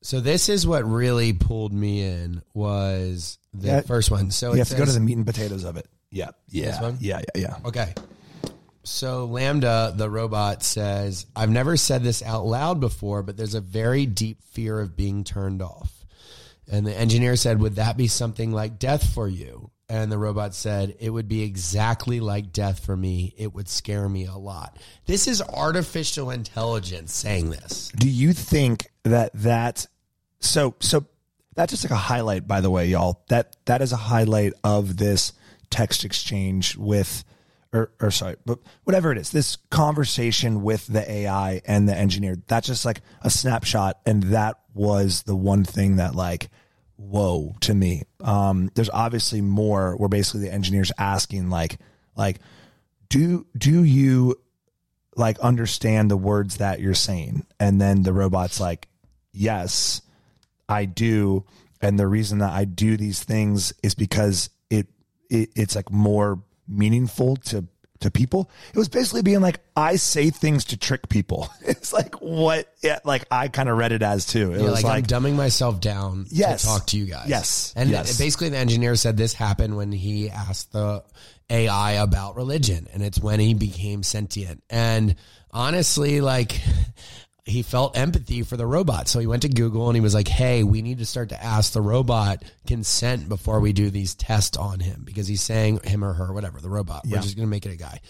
so 0.02 0.20
this 0.20 0.48
is 0.48 0.66
what 0.66 0.84
really 0.84 1.32
pulled 1.32 1.72
me 1.72 2.02
in 2.02 2.42
was 2.54 3.38
the 3.52 3.68
Yeah. 3.68 3.80
first 3.82 4.10
one. 4.10 4.30
So 4.30 4.48
You 4.48 4.54
it 4.56 4.58
have 4.58 4.68
to 4.68 4.74
go 4.74 4.80
to 4.80 4.86
says- 4.86 4.94
the 4.94 5.00
meat 5.00 5.16
and 5.16 5.26
potatoes 5.26 5.64
of 5.64 5.76
it. 5.76 5.86
Yeah. 6.10 6.30
Yeah. 6.48 6.80
one? 6.82 6.98
Yeah. 7.00 7.20
Yeah. 7.34 7.40
Yeah. 7.42 7.56
Okay. 7.68 7.94
So 8.82 9.28
LaMDA, 9.28 9.96
the 9.96 10.10
robot, 10.10 10.64
says, 10.64 11.26
I've 11.36 11.50
never 11.50 11.76
said 11.76 12.02
this 12.02 12.22
out 12.22 12.46
loud 12.46 12.80
before, 12.80 13.22
but 13.22 13.36
there's 13.36 13.54
a 13.54 13.60
very 13.60 14.06
deep 14.06 14.42
fear 14.42 14.80
of 14.80 14.96
being 14.96 15.22
turned 15.22 15.62
off. 15.62 16.04
And 16.66 16.86
the 16.86 16.96
engineer 16.96 17.36
said, 17.36 17.60
Would 17.60 17.76
that 17.76 17.96
be 17.96 18.08
something 18.08 18.52
like 18.52 18.78
death 18.78 19.12
for 19.12 19.28
you? 19.28 19.70
And 19.90 20.12
the 20.12 20.18
robot 20.18 20.54
said, 20.54 20.94
It 21.00 21.10
would 21.10 21.26
be 21.26 21.42
exactly 21.42 22.20
like 22.20 22.52
death 22.52 22.86
for 22.86 22.96
me. 22.96 23.34
It 23.36 23.52
would 23.52 23.68
scare 23.68 24.08
me 24.08 24.24
a 24.26 24.36
lot. 24.36 24.78
This 25.06 25.26
is 25.26 25.42
artificial 25.42 26.30
intelligence 26.30 27.12
saying 27.12 27.50
this. 27.50 27.90
Do 27.96 28.08
you 28.08 28.32
think 28.32 28.88
that 29.02 29.32
that 29.34 29.88
so 30.38 30.76
so 30.78 31.06
that's 31.54 31.72
just 31.72 31.84
like 31.84 31.90
a 31.90 31.96
highlight 31.96 32.46
by 32.46 32.60
the 32.60 32.70
way 32.70 32.86
y'all 32.86 33.24
that 33.28 33.56
that 33.66 33.82
is 33.82 33.92
a 33.92 33.96
highlight 33.96 34.52
of 34.62 34.96
this 34.96 35.32
text 35.70 36.04
exchange 36.04 36.76
with 36.76 37.24
or, 37.72 37.90
or 38.00 38.10
sorry 38.10 38.36
but 38.44 38.58
whatever 38.84 39.12
it 39.12 39.18
is 39.18 39.30
this 39.30 39.56
conversation 39.70 40.62
with 40.62 40.86
the 40.86 41.08
AI 41.10 41.60
and 41.66 41.88
the 41.88 41.96
engineer 41.96 42.36
that's 42.46 42.66
just 42.66 42.84
like 42.84 43.00
a 43.22 43.30
snapshot 43.30 44.00
and 44.06 44.24
that 44.24 44.60
was 44.74 45.22
the 45.22 45.36
one 45.36 45.64
thing 45.64 45.96
that 45.96 46.14
like 46.14 46.50
whoa 47.00 47.54
to 47.60 47.74
me. 47.74 48.02
Um 48.20 48.70
there's 48.74 48.90
obviously 48.90 49.40
more 49.40 49.96
where 49.96 50.08
basically 50.08 50.42
the 50.42 50.52
engineers 50.52 50.92
asking 50.98 51.50
like 51.50 51.78
like 52.16 52.38
do 53.08 53.46
do 53.56 53.82
you 53.82 54.36
like 55.16 55.38
understand 55.40 56.10
the 56.10 56.16
words 56.16 56.58
that 56.58 56.80
you're 56.80 56.94
saying? 56.94 57.46
And 57.58 57.80
then 57.80 58.02
the 58.02 58.12
robot's 58.12 58.60
like 58.60 58.88
yes 59.32 60.02
i 60.68 60.84
do. 60.84 61.44
And 61.80 61.98
the 61.98 62.06
reason 62.06 62.38
that 62.38 62.52
i 62.52 62.64
do 62.64 62.96
these 62.96 63.24
things 63.24 63.72
is 63.82 63.94
because 63.94 64.50
it, 64.68 64.86
it 65.30 65.50
it's 65.56 65.74
like 65.74 65.90
more 65.90 66.42
meaningful 66.68 67.36
to 67.36 67.66
to 68.00 68.10
people 68.10 68.50
it 68.74 68.78
was 68.78 68.88
basically 68.88 69.22
being 69.22 69.40
like 69.40 69.60
i 69.76 69.96
say 69.96 70.30
things 70.30 70.64
to 70.64 70.76
trick 70.76 71.08
people 71.08 71.48
it's 71.62 71.92
like 71.92 72.14
what 72.16 72.72
yeah, 72.82 72.98
like 73.04 73.24
i 73.30 73.48
kind 73.48 73.68
of 73.68 73.76
read 73.76 73.92
it 73.92 74.02
as 74.02 74.26
too 74.26 74.52
it 74.52 74.58
Yeah, 74.58 74.64
was 74.64 74.72
like, 74.72 74.84
like, 74.84 75.12
I'm 75.12 75.22
dumbing 75.22 75.34
myself 75.36 75.80
down 75.80 76.26
Yes. 76.30 76.62
to 76.62 76.66
talk 76.68 76.86
to 76.88 76.98
you 76.98 77.06
guys. 77.06 77.28
Yes. 77.28 77.72
And 77.76 77.90
Yes. 77.90 78.16
basically 78.18 78.48
the 78.48 78.56
engineer 78.58 78.96
said 78.96 79.16
this 79.16 79.32
happened 79.34 79.76
when 79.76 79.92
he 79.92 80.30
asked 80.30 80.72
the 80.72 81.04
AI 81.50 81.92
about 81.92 82.36
religion 82.36 82.86
and 82.92 83.02
it's 83.02 83.18
when 83.18 83.40
he 83.40 83.54
became 83.54 84.02
sentient. 84.02 84.62
And 84.70 85.16
honestly, 85.50 86.20
like 86.20 86.60
he 87.44 87.62
felt 87.62 87.96
empathy 87.96 88.42
for 88.42 88.56
the 88.56 88.66
robot. 88.66 89.08
So 89.08 89.18
he 89.18 89.26
went 89.26 89.42
to 89.42 89.48
Google 89.48 89.88
and 89.88 89.96
he 89.96 90.00
was 90.00 90.14
like, 90.14 90.28
Hey, 90.28 90.62
we 90.62 90.82
need 90.82 90.98
to 90.98 91.06
start 91.06 91.30
to 91.30 91.42
ask 91.42 91.72
the 91.72 91.80
robot 91.80 92.44
consent 92.66 93.28
before 93.28 93.60
we 93.60 93.72
do 93.72 93.90
these 93.90 94.14
tests 94.14 94.56
on 94.56 94.80
him 94.80 95.02
because 95.04 95.26
he's 95.26 95.42
saying 95.42 95.80
him 95.84 96.04
or 96.04 96.12
her, 96.12 96.32
whatever, 96.32 96.60
the 96.60 96.70
robot. 96.70 97.02
We're 97.06 97.22
just 97.22 97.36
going 97.36 97.46
to 97.46 97.50
make 97.50 97.66
it 97.66 97.72
a 97.72 97.76
guy. 97.76 98.00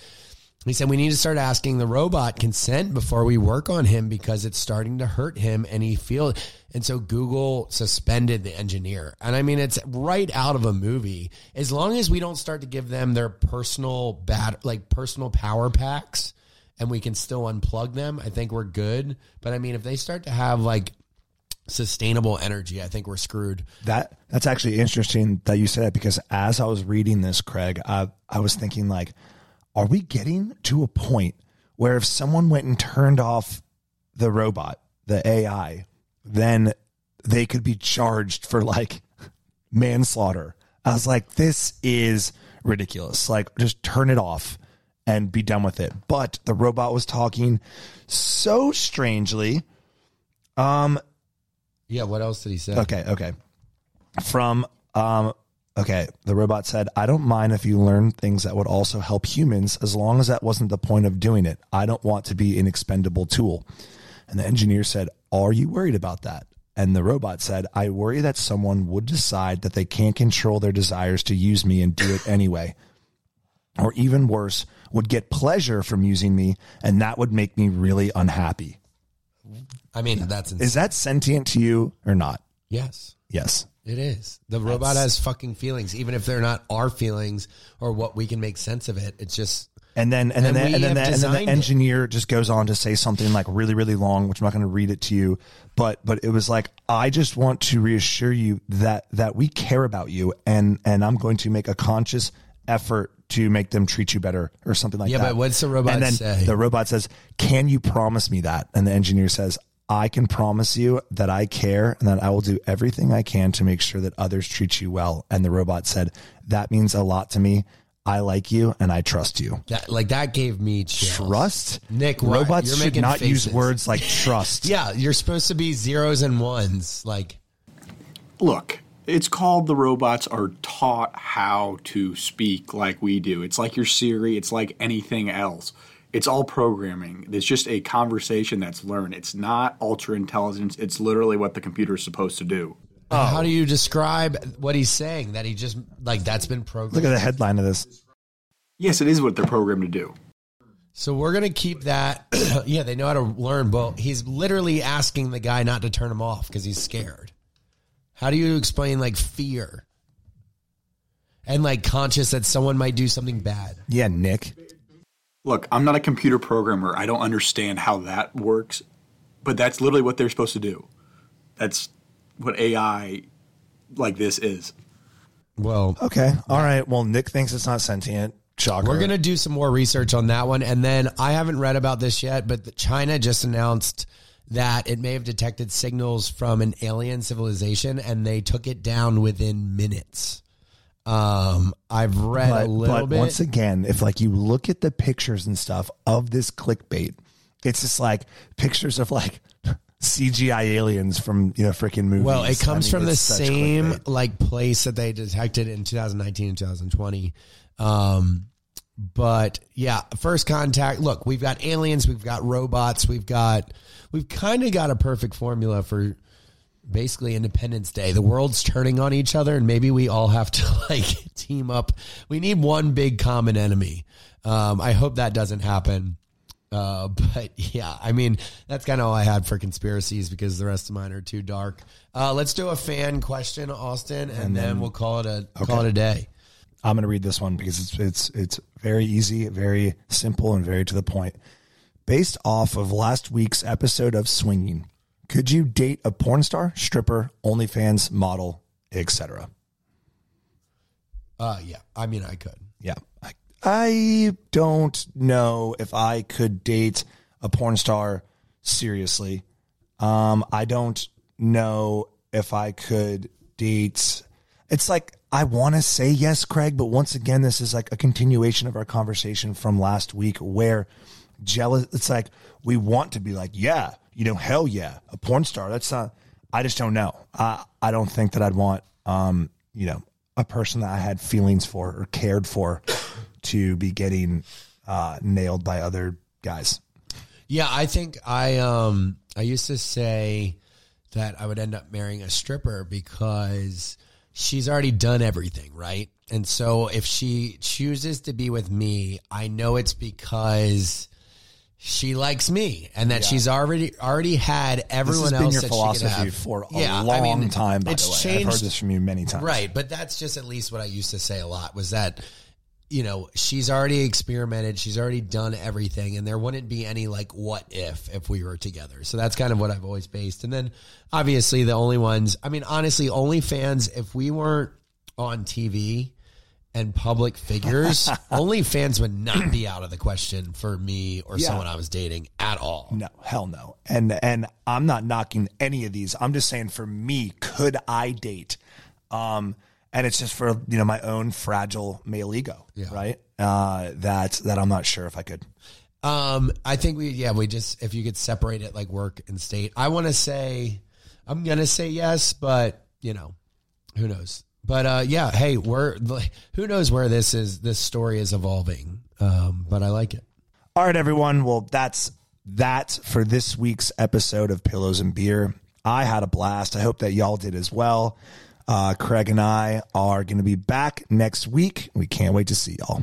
He 0.67 0.75
said 0.75 0.91
we 0.91 0.99
need 0.99 1.09
to 1.09 1.17
start 1.17 1.39
asking 1.39 1.79
the 1.79 1.87
robot 1.87 2.39
consent 2.39 2.93
before 2.93 3.25
we 3.25 3.39
work 3.39 3.71
on 3.71 3.87
him 3.87 4.11
because 4.11 4.45
it's 4.45 4.59
starting 4.59 4.99
to 4.99 5.07
hurt 5.07 5.39
him 5.39 5.65
and 5.71 5.83
he 5.83 5.97
feel 5.97 6.35
and 6.75 6.85
so 6.85 6.99
Google 6.99 7.67
suspended 7.71 8.45
the 8.45 8.55
engineer. 8.55 9.17
And 9.23 9.35
I 9.35 9.41
mean 9.41 9.59
it's 9.59 9.79
right 9.87 10.31
out 10.37 10.57
of 10.57 10.67
a 10.67 10.75
movie. 10.75 11.31
As 11.55 11.73
long 11.73 11.97
as 11.97 12.11
we 12.11 12.21
don't 12.21 12.37
start 12.37 12.61
to 12.61 12.67
give 12.67 12.91
them 12.91 13.15
their 13.15 13.31
personal 13.31 14.13
bad 14.13 14.59
like 14.63 14.91
personal 14.91 15.31
power 15.31 15.71
packs 15.71 16.35
and 16.81 16.91
we 16.91 17.01
can 17.01 17.15
still 17.15 17.43
unplug 17.43 17.95
them, 17.95 18.21
I 18.25 18.31
think 18.31 18.51
we're 18.51 18.65
good. 18.65 19.17
But 19.41 19.53
I 19.53 19.59
mean 19.59 19.75
if 19.75 19.83
they 19.83 19.97
start 19.97 20.25
to 20.25 20.31
have 20.31 20.61
like 20.61 20.93
sustainable 21.69 22.39
energy, 22.39 22.83
I 22.83 22.89
think 22.89 23.07
we're 23.07 23.17
screwed. 23.17 23.65
That 23.85 24.19
that's 24.29 24.47
actually 24.47 24.81
interesting 24.81 25.41
that 25.45 25.59
you 25.59 25.67
said 25.67 25.85
that 25.85 25.93
because 25.95 26.19
as 26.31 26.59
I 26.61 26.65
was 26.65 26.85
reading 26.85 27.21
this, 27.21 27.41
Craig, 27.41 27.81
I 27.87 28.09
I 28.29 28.41
was 28.41 28.55
thinking 28.55 28.89
like, 28.89 29.13
are 29.75 29.87
we 29.87 30.01
getting 30.01 30.57
to 30.65 30.83
a 30.83 30.89
point 30.89 31.37
where 31.77 31.97
if 31.97 32.05
someone 32.05 32.49
went 32.49 32.65
and 32.65 32.79
turned 32.79 33.21
off 33.21 33.63
the 34.17 34.31
robot, 34.31 34.81
the 35.07 35.27
AI, 35.27 35.87
then 36.25 36.73
they 37.23 37.47
could 37.47 37.63
be 37.63 37.75
charged 37.77 38.47
for 38.47 38.63
like 38.63 39.03
manslaughter 39.71 40.57
I 40.85 40.93
was 40.93 41.07
like, 41.07 41.35
this 41.35 41.75
is 41.83 42.33
ridiculous. 42.65 43.29
Like, 43.29 43.55
just 43.59 43.83
turn 43.83 44.11
it 44.11 44.19
off 44.19 44.59
and 45.11 45.33
be 45.33 45.43
done 45.43 45.63
with 45.65 45.81
it. 45.81 45.93
But 46.07 46.39
the 46.45 46.55
robot 46.55 46.95
was 46.95 47.05
talking 47.05 47.61
so 48.07 48.71
strangely. 48.73 49.63
Um, 50.57 51.01
Yeah. 51.89 52.05
What 52.05 52.23
else 52.23 52.43
did 52.45 52.51
he 52.51 52.59
say? 52.59 52.77
Okay, 52.77 53.05
okay. 53.09 53.33
From 54.23 54.67
um 54.95 55.33
okay, 55.77 56.07
the 56.25 56.35
robot 56.35 56.67
said, 56.67 56.89
"I 56.95 57.07
don't 57.07 57.23
mind 57.23 57.53
if 57.53 57.65
you 57.65 57.81
learn 57.81 58.13
things 58.13 58.45
that 58.45 58.55
would 58.55 58.67
also 58.67 59.01
help 59.01 59.27
humans 59.27 59.79
as 59.83 59.97
long 59.97 60.21
as 60.21 60.29
that 60.29 60.43
wasn't 60.43 60.71
the 60.71 60.79
point 60.79 61.07
of 61.07 61.19
doing 61.19 61.47
it. 61.47 61.59
I 61.73 61.87
don't 61.87 62.05
want 62.05 62.25
to 62.27 62.35
be 62.35 62.59
an 62.59 62.67
expendable 62.67 63.27
tool." 63.27 63.67
And 64.29 64.39
the 64.39 64.47
engineer 64.47 64.85
said, 64.85 65.09
"Are 65.33 65.53
you 65.53 65.69
worried 65.69 65.97
about 65.97 66.23
that?" 66.23 66.47
And 66.77 66.95
the 66.95 67.03
robot 67.03 67.41
said, 67.41 67.67
"I 67.75 67.89
worry 67.89 68.21
that 68.21 68.37
someone 68.37 68.87
would 68.87 69.07
decide 69.07 69.63
that 69.63 69.73
they 69.73 69.85
can't 69.85 70.15
control 70.15 70.61
their 70.61 70.73
desires 70.73 71.23
to 71.25 71.35
use 71.35 71.65
me 71.65 71.83
and 71.83 71.97
do 71.97 72.15
it 72.15 72.29
anyway." 72.29 72.75
Or 73.81 73.93
even 73.95 74.29
worse, 74.29 74.67
would 74.93 75.09
get 75.09 75.31
pleasure 75.31 75.83
from 75.83 76.03
using 76.03 76.35
me, 76.37 76.57
and 76.83 77.01
that 77.01 77.19
would 77.19 77.33
make 77.33 77.57
me 77.57 77.69
really 77.69 78.11
unhappy. 78.15 78.79
I 79.95 80.03
mean, 80.03 80.27
that's 80.29 80.53
insane. 80.53 80.65
Is 80.67 80.75
that 80.75 80.93
sentient 80.93 81.49
to 81.49 81.61
you 81.61 81.93
or 82.07 82.15
not? 82.15 82.43
yes. 82.69 83.17
Yes. 83.33 83.67
It 83.85 83.99
is. 83.99 84.41
The 84.49 84.61
robot 84.61 84.97
has 84.97 85.19
fucking 85.19 85.55
feelings, 85.55 85.95
even 85.97 86.15
if 86.15 86.27
they're 86.27 86.41
not 86.41 86.65
our 86.69 86.91
feelings 86.91 87.47
or 87.81 87.93
what 87.93 88.15
we 88.17 88.27
can 88.27 88.39
make 88.41 88.57
sense 88.59 88.89
of 88.89 88.99
it. 88.99 89.15
It's 89.19 89.35
just 89.35 89.71
And 89.97 90.13
then 90.13 90.33
and 90.33 90.45
then 90.45 90.57
And 90.57 90.57
the, 90.57 90.69
we 90.69 90.75
and 90.75 90.97
then, 90.97 91.13
and 91.15 91.23
then 91.23 91.33
the 91.33 91.43
it. 91.43 91.49
engineer 91.49 92.07
just 92.07 92.29
goes 92.29 92.51
on 92.51 92.67
to 92.67 92.75
say 92.75 92.95
something 92.97 93.33
like 93.33 93.47
really 93.49 93.75
really 93.75 93.95
long, 93.97 94.29
which 94.29 94.41
I'm 94.41 94.45
not 94.47 94.53
going 94.53 94.63
to 94.63 94.67
read 94.69 94.91
it 94.91 95.01
to 95.03 95.15
you, 95.15 95.39
but 95.77 96.05
but 96.05 96.21
it 96.25 96.31
was 96.31 96.49
like 96.49 96.71
I 96.89 97.09
just 97.09 97.37
want 97.37 97.61
to 97.63 97.81
reassure 97.81 98.33
you 98.33 98.61
that 98.69 99.07
that 99.13 99.35
we 99.37 99.49
care 99.49 99.85
about 99.85 100.11
you 100.11 100.35
and 100.45 100.79
and 100.85 101.05
I'm 101.05 101.17
going 101.17 101.39
to 101.39 101.51
make 101.51 101.67
a 101.69 101.75
conscious 101.75 102.33
effort 102.71 103.13
to 103.31 103.51
make 103.51 103.71
them 103.71 103.87
treat 103.87 104.15
you 104.15 104.21
better 104.21 104.51
or 104.65 104.75
something 104.75 104.99
like 104.99 105.11
Yeah, 105.11 105.19
that. 105.19 105.25
Yeah, 105.25 105.31
but 105.31 105.37
what's 105.37 105.61
the 105.61 105.69
robot 105.69 105.95
and 105.95 106.03
then 106.03 106.13
say? 106.13 106.45
The 106.45 106.57
robot 106.57 106.89
says, 106.89 107.09
"Can 107.39 107.69
you 107.69 107.79
promise 107.81 108.31
me 108.31 108.41
that?" 108.43 108.69
And 108.75 108.87
the 108.87 108.93
engineer 108.93 109.29
says, 109.29 109.59
I 109.89 110.09
can 110.09 110.29
promise 110.29 110.77
you 110.77 111.01
that 111.11 111.29
I 111.31 111.47
care 111.47 111.97
and 111.99 112.07
that 112.09 112.23
I 112.23 112.31
will 112.31 112.43
do 112.43 112.61
everything 112.65 113.13
I 113.13 113.23
can 113.23 113.51
to 113.53 113.65
make 113.65 113.81
sure 113.81 114.01
that 114.03 114.15
others 114.17 114.47
treat 114.47 114.81
you 114.81 114.89
well. 114.89 115.27
And 115.29 115.45
the 115.45 115.51
robot 115.51 115.85
said, 115.85 116.13
That 116.47 116.71
means 116.71 116.95
a 116.95 117.03
lot 117.03 117.31
to 117.31 117.41
me. 117.41 117.65
I 118.07 118.21
like 118.21 118.53
you 118.53 118.75
and 118.79 118.93
I 118.93 119.01
trust 119.01 119.41
you. 119.41 119.65
that 119.67 119.89
like 119.89 120.09
that 120.09 120.33
gave 120.33 120.61
me 120.61 120.85
chills. 120.85 121.17
Trust? 121.17 121.81
Nick, 121.91 122.23
what? 122.23 122.39
robots 122.39 122.69
You're 122.69 122.77
should 122.77 122.85
making 122.87 123.03
not 123.03 123.21
use 123.21 123.49
words 123.49 123.89
like 123.89 124.01
trust. 124.23 124.67
Yeah, 124.67 124.93
you're 124.93 125.13
supposed 125.13 125.49
to 125.49 125.55
be 125.57 125.73
zeros 125.73 126.23
and 126.23 126.39
ones. 126.41 127.05
Like 127.05 127.39
Look, 128.41 128.79
it's 129.11 129.29
called 129.29 129.67
the 129.67 129.77
robots 129.77 130.27
are 130.27 130.53
taught 130.63 131.17
how 131.17 131.79
to 131.85 132.15
speak 132.17 132.73
like 132.73 133.03
we 133.03 133.21
do. 133.21 133.43
It's 133.43 133.59
like 133.59 133.77
your 133.77 133.87
Siri, 133.87 134.37
it's 134.37 134.53
like 134.53 134.77
anything 134.81 135.29
else. 135.29 135.73
It's 136.13 136.27
all 136.27 136.45
programming. 136.45 137.29
It's 137.31 137.47
just 137.47 137.69
a 137.69 137.81
conversation 137.81 138.59
that's 138.59 138.85
learned. 138.85 139.15
It's 139.15 139.35
not 139.35 139.77
ultra 139.81 140.17
intelligence. 140.17 140.77
It's 140.77 140.99
literally 140.99 141.37
what 141.37 141.55
the 141.55 141.61
computer 141.61 141.95
is 141.95 142.03
supposed 142.03 142.39
to 142.39 142.45
do. 142.45 142.77
how 143.11 143.43
do 143.43 143.49
you 143.49 143.65
describe 143.65 144.57
what 144.59 144.75
he's 144.75 144.91
saying? 144.91 145.33
That 145.33 145.45
he 145.45 145.55
just 145.55 145.79
like 146.03 146.25
that's 146.25 146.47
been 146.47 146.63
programmed. 146.63 146.95
Look 146.95 147.05
at 147.05 147.11
the 147.11 147.19
headline 147.19 147.59
of 147.59 147.65
this. 147.65 148.05
Yes, 148.79 149.01
it 149.01 149.09
is 149.09 149.21
what 149.21 149.37
they're 149.37 149.47
programmed 149.47 149.83
to 149.83 149.89
do. 149.89 150.15
So 150.93 151.15
we're 151.15 151.33
gonna 151.33 151.51
keep 151.51 151.83
that. 151.83 152.27
yeah, 152.67 152.83
they 152.83 152.97
know 152.97 153.07
how 153.07 153.15
to 153.15 153.21
learn. 153.21 153.71
But 153.71 153.99
he's 153.99 154.27
literally 154.27 154.83
asking 154.83 155.31
the 155.31 155.41
guy 155.41 155.63
not 155.63 155.83
to 155.83 155.91
turn 155.91 156.11
him 156.11 156.23
off 156.23 156.49
because 156.49 156.65
he's 156.65 156.83
scared. 156.83 157.31
How 158.21 158.31
do 158.31 158.37
you 158.37 158.57
explain 158.57 159.01
like 159.01 159.17
fear 159.17 159.87
and 161.47 161.63
like 161.63 161.83
conscious 161.83 162.33
that 162.33 162.45
someone 162.45 162.77
might 162.77 162.95
do 162.95 163.09
something 163.09 163.41
bad? 163.41 163.77
Yeah, 163.89 164.09
Nick. 164.09 164.53
Look, 165.43 165.67
I'm 165.73 165.85
not 165.87 165.95
a 165.95 166.01
computer 166.01 166.39
programmer. 166.39 166.95
I 166.95 167.07
don't 167.07 167.23
understand 167.23 167.79
how 167.79 167.99
that 168.01 168.37
works, 168.37 168.83
but 169.43 169.57
that's 169.57 169.81
literally 169.81 170.03
what 170.03 170.19
they're 170.19 170.29
supposed 170.29 170.53
to 170.53 170.61
do. 170.61 170.87
That's 171.57 171.89
what 172.37 172.61
AI 172.61 173.23
like 173.97 174.19
this 174.19 174.39
is. 174.39 174.75
Well, 175.57 175.97
Okay. 176.03 176.35
All 176.49 176.63
right. 176.63 176.87
Well, 176.87 177.05
Nick 177.05 177.31
thinks 177.31 177.55
it's 177.55 177.67
not 177.67 177.81
sentient. 177.81 178.35
Shocker. 178.59 178.87
We're 178.87 178.99
going 178.99 179.09
to 179.11 179.19
do 179.19 179.39
some 179.39 179.55
more 179.55 179.71
research 179.71 180.13
on 180.13 180.27
that 180.27 180.47
one. 180.47 180.63
And 180.63 180.85
then 180.85 181.09
I 181.19 181.33
haven't 181.33 181.59
read 181.59 181.77
about 181.77 182.01
this 182.01 182.23
yet, 182.23 182.47
but 182.47 182.77
China 182.77 183.19
just 183.19 183.45
announced 183.45 184.07
that 184.51 184.89
it 184.89 184.99
may 184.99 185.13
have 185.13 185.25
detected 185.25 185.71
signals 185.71 186.29
from 186.29 186.61
an 186.61 186.75
alien 186.83 187.23
civilization 187.23 187.99
and 187.99 188.27
they 188.27 188.41
took 188.41 188.67
it 188.67 188.83
down 188.83 189.21
within 189.21 189.77
minutes. 189.77 190.43
Um, 191.07 191.73
I've 191.89 192.17
read 192.19 192.51
but, 192.51 192.67
a 192.67 192.69
little 192.71 192.97
but 192.97 193.07
bit. 193.07 193.19
once 193.19 193.41
again, 193.41 193.85
if 193.85 194.03
like 194.03 194.21
you 194.21 194.31
look 194.31 194.69
at 194.69 194.81
the 194.81 194.91
pictures 194.91 195.47
and 195.47 195.59
stuff 195.59 195.91
of 196.07 196.31
this 196.31 196.51
clickbait, 196.51 197.15
it's 197.65 197.81
just 197.81 198.01
like 198.01 198.23
pictures 198.57 198.99
of 198.99 199.11
like 199.11 199.41
CGI 200.03 200.65
aliens 200.65 201.19
from 201.19 201.55
you 201.57 201.65
know 201.65 201.71
freaking 201.71 202.05
movies. 202.05 202.25
well, 202.25 202.45
it 202.45 202.59
comes 202.61 202.93
I 202.93 202.99
mean, 202.99 203.01
from 203.01 203.07
the 203.07 203.17
same 203.17 203.93
clickbait. 203.93 204.09
like 204.09 204.39
place 204.39 204.85
that 204.85 204.97
they 204.97 205.13
detected 205.13 205.69
in 205.69 205.85
2019 205.85 206.51
and 206.51 206.59
2020. 206.59 207.35
Um, 207.79 208.47
but 209.01 209.61
yeah, 209.75 210.03
first 210.19 210.47
contact. 210.47 211.01
Look, 211.01 211.25
we've 211.25 211.41
got 211.41 211.65
aliens, 211.65 212.07
we've 212.07 212.23
got 212.23 212.45
robots, 212.45 213.09
we've 213.09 213.25
got 213.25 213.73
we've 214.13 214.29
kind 214.29 214.63
of 214.63 214.73
got 214.73 214.91
a 214.91 214.97
perfect 214.97 215.35
formula 215.35 215.83
for 215.83 216.17
basically 216.89 217.35
Independence 217.35 217.93
Day. 217.93 218.13
The 218.13 218.21
world's 218.21 218.63
turning 218.63 219.01
on 219.01 219.15
each 219.15 219.35
other, 219.35 219.57
and 219.57 219.67
maybe 219.67 219.91
we 219.91 220.09
all 220.09 220.29
have 220.29 220.51
to 220.51 220.67
like 220.91 221.35
team 221.35 221.71
up. 221.71 221.93
We 222.29 222.41
need 222.41 222.61
one 222.61 222.93
big 222.93 223.19
common 223.19 223.57
enemy. 223.57 224.05
Um, 224.45 224.81
I 224.81 224.93
hope 224.93 225.17
that 225.17 225.33
doesn't 225.33 225.61
happen. 225.61 226.19
Uh, 226.71 227.09
but 227.35 227.53
yeah, 227.57 227.97
I 228.03 228.13
mean, 228.13 228.37
that's 228.69 228.85
kind 228.85 229.01
of 229.01 229.07
all 229.07 229.15
I 229.15 229.25
had 229.25 229.47
for 229.47 229.59
conspiracies 229.59 230.29
because 230.29 230.59
the 230.59 230.67
rest 230.67 230.91
of 230.91 230.95
mine 230.95 231.13
are 231.13 231.23
too 231.23 231.41
dark. 231.41 231.81
Uh, 232.15 232.35
let's 232.35 232.53
do 232.53 232.69
a 232.69 232.77
fan 232.77 233.23
question, 233.23 233.71
Austen, 233.71 234.29
and, 234.29 234.55
then, 234.55 234.79
we'll 234.79 234.91
call 234.91 235.21
it 235.21 235.27
a 235.27 235.65
call 235.65 235.81
it 235.81 235.89
a 235.89 235.93
day. 235.93 236.29
I'm 236.83 236.97
going 236.97 237.03
to 237.03 237.09
read 237.09 237.23
this 237.23 237.41
one 237.41 237.57
because 237.57 237.79
it's 237.81 237.99
it's 237.99 238.31
it's 238.31 238.61
very 238.81 239.05
easy, 239.05 239.49
very 239.49 239.95
simple, 240.09 240.55
and 240.55 240.65
very 240.65 240.85
to 240.85 240.95
the 240.95 241.03
point. 241.03 241.37
Based 242.07 242.39
off 242.45 242.77
of 242.77 242.91
last 242.91 243.31
week's 243.31 243.63
episode 243.63 244.15
of 244.15 244.29
Swinging, 244.29 244.89
could 245.29 245.51
you 245.51 245.65
date 245.65 246.01
a 246.05 246.11
porn 246.11 246.43
star, 246.43 246.73
stripper, 246.75 247.31
OnlyFans 247.45 248.11
model, 248.11 248.63
etc.? 248.91 249.51
Uh, 251.39 251.61
yeah, 251.65 251.79
I 251.95 252.07
mean, 252.07 252.25
I 252.25 252.35
could. 252.35 252.57
Yeah. 252.81 252.97
I, 253.23 253.33
I 253.63 254.37
don't 254.51 255.07
know 255.15 255.75
if 255.79 255.95
I 255.95 256.23
could 256.23 256.65
date 256.65 257.05
a 257.41 257.49
porn 257.49 257.77
star 257.77 258.25
seriously. 258.63 259.43
Um, 259.99 260.45
I 260.53 260.65
don't 260.65 261.09
know 261.39 262.09
if 262.33 262.53
I 262.53 262.73
could 262.73 263.31
date. 263.57 264.23
It's 264.69 264.89
like 264.89 265.13
I 265.33 265.45
want 265.45 265.77
to 265.77 265.83
say 265.83 266.11
yes, 266.11 266.45
Craig, 266.45 266.77
but 266.77 266.87
once 266.87 267.15
again, 267.15 267.43
this 267.43 267.61
is 267.61 267.73
like 267.73 267.93
a 267.93 267.97
continuation 267.97 268.67
of 268.67 268.75
our 268.77 268.85
conversation 268.85 269.55
from 269.55 269.79
last 269.79 270.13
week 270.13 270.39
where 270.39 270.89
jealous. 271.45 271.87
It's 271.93 272.11
like 272.11 272.27
we 272.65 272.77
want 272.77 273.13
to 273.13 273.21
be 273.21 273.33
like, 273.33 273.51
yeah, 273.53 273.95
you 274.15 274.25
know, 274.25 274.35
hell 274.35 274.67
yeah, 274.67 274.99
a 275.11 275.17
porn 275.17 275.45
star. 275.45 275.71
That's 275.71 275.91
not. 275.93 276.15
I 276.53 276.65
just 276.65 276.79
don't 276.79 276.95
know. 276.95 277.15
I 277.33 277.65
I 277.81 277.93
don't 277.93 278.11
think 278.11 278.33
that 278.33 278.43
I'd 278.43 278.55
want, 278.55 278.83
um, 279.07 279.51
you 279.73 279.87
know, 279.87 280.03
a 280.37 280.45
person 280.45 280.81
that 280.81 280.91
I 280.91 280.99
had 280.99 281.21
feelings 281.21 281.65
for 281.65 281.89
or 281.89 282.09
cared 282.11 282.47
for 282.47 282.83
to 283.43 283.77
be 283.77 283.93
getting 283.93 284.43
uh, 284.87 285.19
nailed 285.23 285.63
by 285.63 285.81
other 285.81 286.17
guys. 286.43 286.81
Yeah, 287.47 287.69
I 287.71 287.87
think 287.87 288.19
I 288.27 288.59
um 288.59 289.17
I 289.37 289.43
used 289.43 289.67
to 289.67 289.79
say 289.79 290.57
that 291.13 291.41
I 291.41 291.47
would 291.47 291.59
end 291.59 291.75
up 291.75 291.93
marrying 291.93 292.23
a 292.23 292.31
stripper 292.31 292.85
because 292.85 293.97
she's 294.33 294.69
already 294.69 294.91
done 294.91 295.23
everything, 295.23 295.73
right? 295.75 296.09
And 296.31 296.47
so 296.47 296.89
if 296.89 297.05
she 297.05 297.57
chooses 297.61 298.23
to 298.23 298.33
be 298.33 298.51
with 298.51 298.71
me, 298.71 299.19
I 299.31 299.49
know 299.49 299.77
it's 299.77 299.95
because 299.95 301.09
she 301.83 302.15
likes 302.15 302.51
me 302.51 302.91
and 302.95 303.11
that 303.11 303.25
she's 303.25 303.49
already 303.49 303.93
already 303.99 304.37
had 304.37 304.85
everyone 304.91 305.23
this 305.23 305.31
has 305.31 305.39
been 305.41 305.43
else 305.47 305.55
your 305.55 305.63
philosophy 305.63 306.09
she 306.11 306.15
could 306.15 306.25
have. 306.27 306.35
for 306.35 306.63
a 306.63 306.67
Yeah, 306.79 307.01
long 307.01 307.17
I 307.17 307.37
mean, 307.37 307.49
time. 307.49 307.81
By 307.81 307.93
it's 307.93 308.05
the 308.05 308.11
way, 308.11 308.17
I've 308.17 308.43
heard 308.45 308.51
changed- 308.51 308.65
this 308.67 308.77
from 308.77 308.91
you 308.91 309.01
many 309.01 309.25
times. 309.25 309.43
Right, 309.43 309.73
but 309.73 309.89
that's 309.89 310.19
just 310.19 310.37
at 310.37 310.45
least 310.45 310.73
what 310.73 310.81
I 310.83 310.85
used 310.85 311.11
to 311.11 311.19
say 311.19 311.41
a 311.41 311.47
lot 311.47 311.75
was 311.75 311.91
that 311.91 312.21
you 312.91 313.05
know, 313.05 313.31
she's 313.35 313.71
already 313.71 314.01
experimented, 314.01 314.79
she's 314.79 314.99
already 314.99 315.21
done 315.21 315.55
everything 315.55 316.17
and 316.17 316.27
there 316.27 316.37
wouldn't 316.39 316.69
be 316.69 316.85
any 316.85 317.07
like 317.07 317.33
what 317.33 317.65
if 317.71 318.13
if 318.15 318.29
we 318.29 318.43
were 318.43 318.57
together. 318.57 319.05
So 319.05 319.17
that's 319.17 319.37
kind 319.37 319.53
of 319.53 319.61
what 319.61 319.71
I've 319.71 319.85
always 319.85 320.09
based. 320.09 320.43
And 320.45 320.53
then 320.53 320.73
obviously 321.13 321.63
the 321.65 321.73
only 321.73 321.99
ones, 321.99 322.37
I 322.43 322.49
mean 322.49 322.65
honestly, 322.65 323.09
only 323.09 323.41
fans, 323.41 323.87
if 323.89 324.13
we 324.15 324.31
weren't 324.33 324.71
on 325.17 325.45
TV 325.45 326.11
and 326.75 326.95
public 326.95 327.37
figures, 327.37 328.09
only 328.31 328.63
fans 328.63 329.01
would 329.01 329.13
not 329.17 329.53
be 329.53 329.69
out 329.69 329.85
of 329.85 329.91
the 329.91 329.97
question 329.97 330.53
for 330.53 330.77
me 330.77 331.23
or 331.25 331.39
Yeah. 331.39 331.47
someone 331.49 331.69
I 331.69 331.77
was 331.77 331.89
dating 331.89 332.27
at 332.41 332.59
all. 332.59 332.89
No, 332.91 333.07
hell 333.23 333.47
no. 333.47 333.77
And 333.87 334.19
and 334.23 334.47
I'm 334.67 334.87
not 334.87 335.05
knocking 335.05 335.49
any 335.61 335.85
of 335.85 335.93
these. 335.93 336.17
I'm 336.21 336.33
just 336.33 336.49
saying 336.49 336.71
for 336.71 336.87
me, 336.87 337.35
could 337.41 337.77
I 337.87 338.11
date? 338.11 338.57
Um, 339.13 339.55
and 339.93 340.07
it's 340.07 340.19
just 340.19 340.35
for 340.35 340.51
you 340.69 340.79
know 340.79 340.85
my 340.85 341.01
own 341.01 341.31
fragile 341.31 342.01
male 342.05 342.35
ego, 342.35 342.67
Yeah. 342.75 342.93
right? 342.93 343.21
Uh, 343.39 343.91
that 343.97 344.33
that 344.45 344.59
I'm 344.59 344.69
not 344.69 344.87
sure 344.87 345.07
if 345.07 345.17
I 345.17 345.23
could. 345.23 345.45
Um, 346.03 346.51
I 346.65 346.77
think 346.77 346.97
we, 346.97 347.11
yeah, 347.11 347.33
we 347.33 347.47
just, 347.47 347.83
if 347.83 347.93
you 347.93 348.03
could 348.03 348.17
separate 348.17 348.63
it 348.63 348.75
like 348.75 348.89
work 348.89 349.21
and 349.29 349.39
state, 349.39 349.73
I 349.77 349.89
want 349.89 350.07
to 350.07 350.15
say, 350.15 350.81
I'm 351.27 351.45
to 351.45 351.67
say 351.67 351.89
yes, 351.91 352.33
but 352.33 352.87
you 353.03 353.13
know, 353.13 353.35
who 353.99 354.09
knows? 354.09 354.45
But, 354.65 354.87
uh, 354.87 355.05
yeah, 355.07 355.31
hey, 355.31 355.59
we're, 355.59 355.99
who 356.55 356.67
knows 356.67 356.91
where 356.91 357.09
this 357.09 357.35
is, 357.35 357.61
this 357.61 357.79
story 357.79 358.19
is 358.19 358.33
evolving. 358.33 359.01
Um, 359.21 359.67
but 359.69 359.83
I 359.83 359.89
like 359.89 360.15
it. 360.15 360.25
All 360.75 360.87
right, 360.87 360.97
everyone. 360.97 361.45
Well, 361.45 361.69
that's 361.71 362.13
that 362.47 362.99
for 363.05 363.23
this 363.25 363.59
week's 363.59 363.93
episode 363.99 364.51
of 364.51 364.65
Pillows 364.65 365.01
and 365.01 365.15
Beer. 365.15 365.55
I 365.85 366.05
had 366.05 366.23
a 366.23 366.27
blast. 366.27 366.77
I 366.77 366.81
hope 366.81 367.01
that 367.01 367.13
y'all 367.13 367.37
did 367.37 367.55
as 367.55 367.71
well. 367.71 368.17
Uh, 368.69 368.95
Craig 368.95 369.29
and 369.29 369.41
I 369.41 369.83
are 369.95 370.25
going 370.25 370.39
to 370.39 370.45
be 370.45 370.55
back 370.55 371.05
next 371.11 371.47
week. 371.49 371.91
We 371.95 372.07
can't 372.07 372.35
wait 372.35 372.49
to 372.49 372.55
see 372.55 372.77
y'all. 372.79 373.03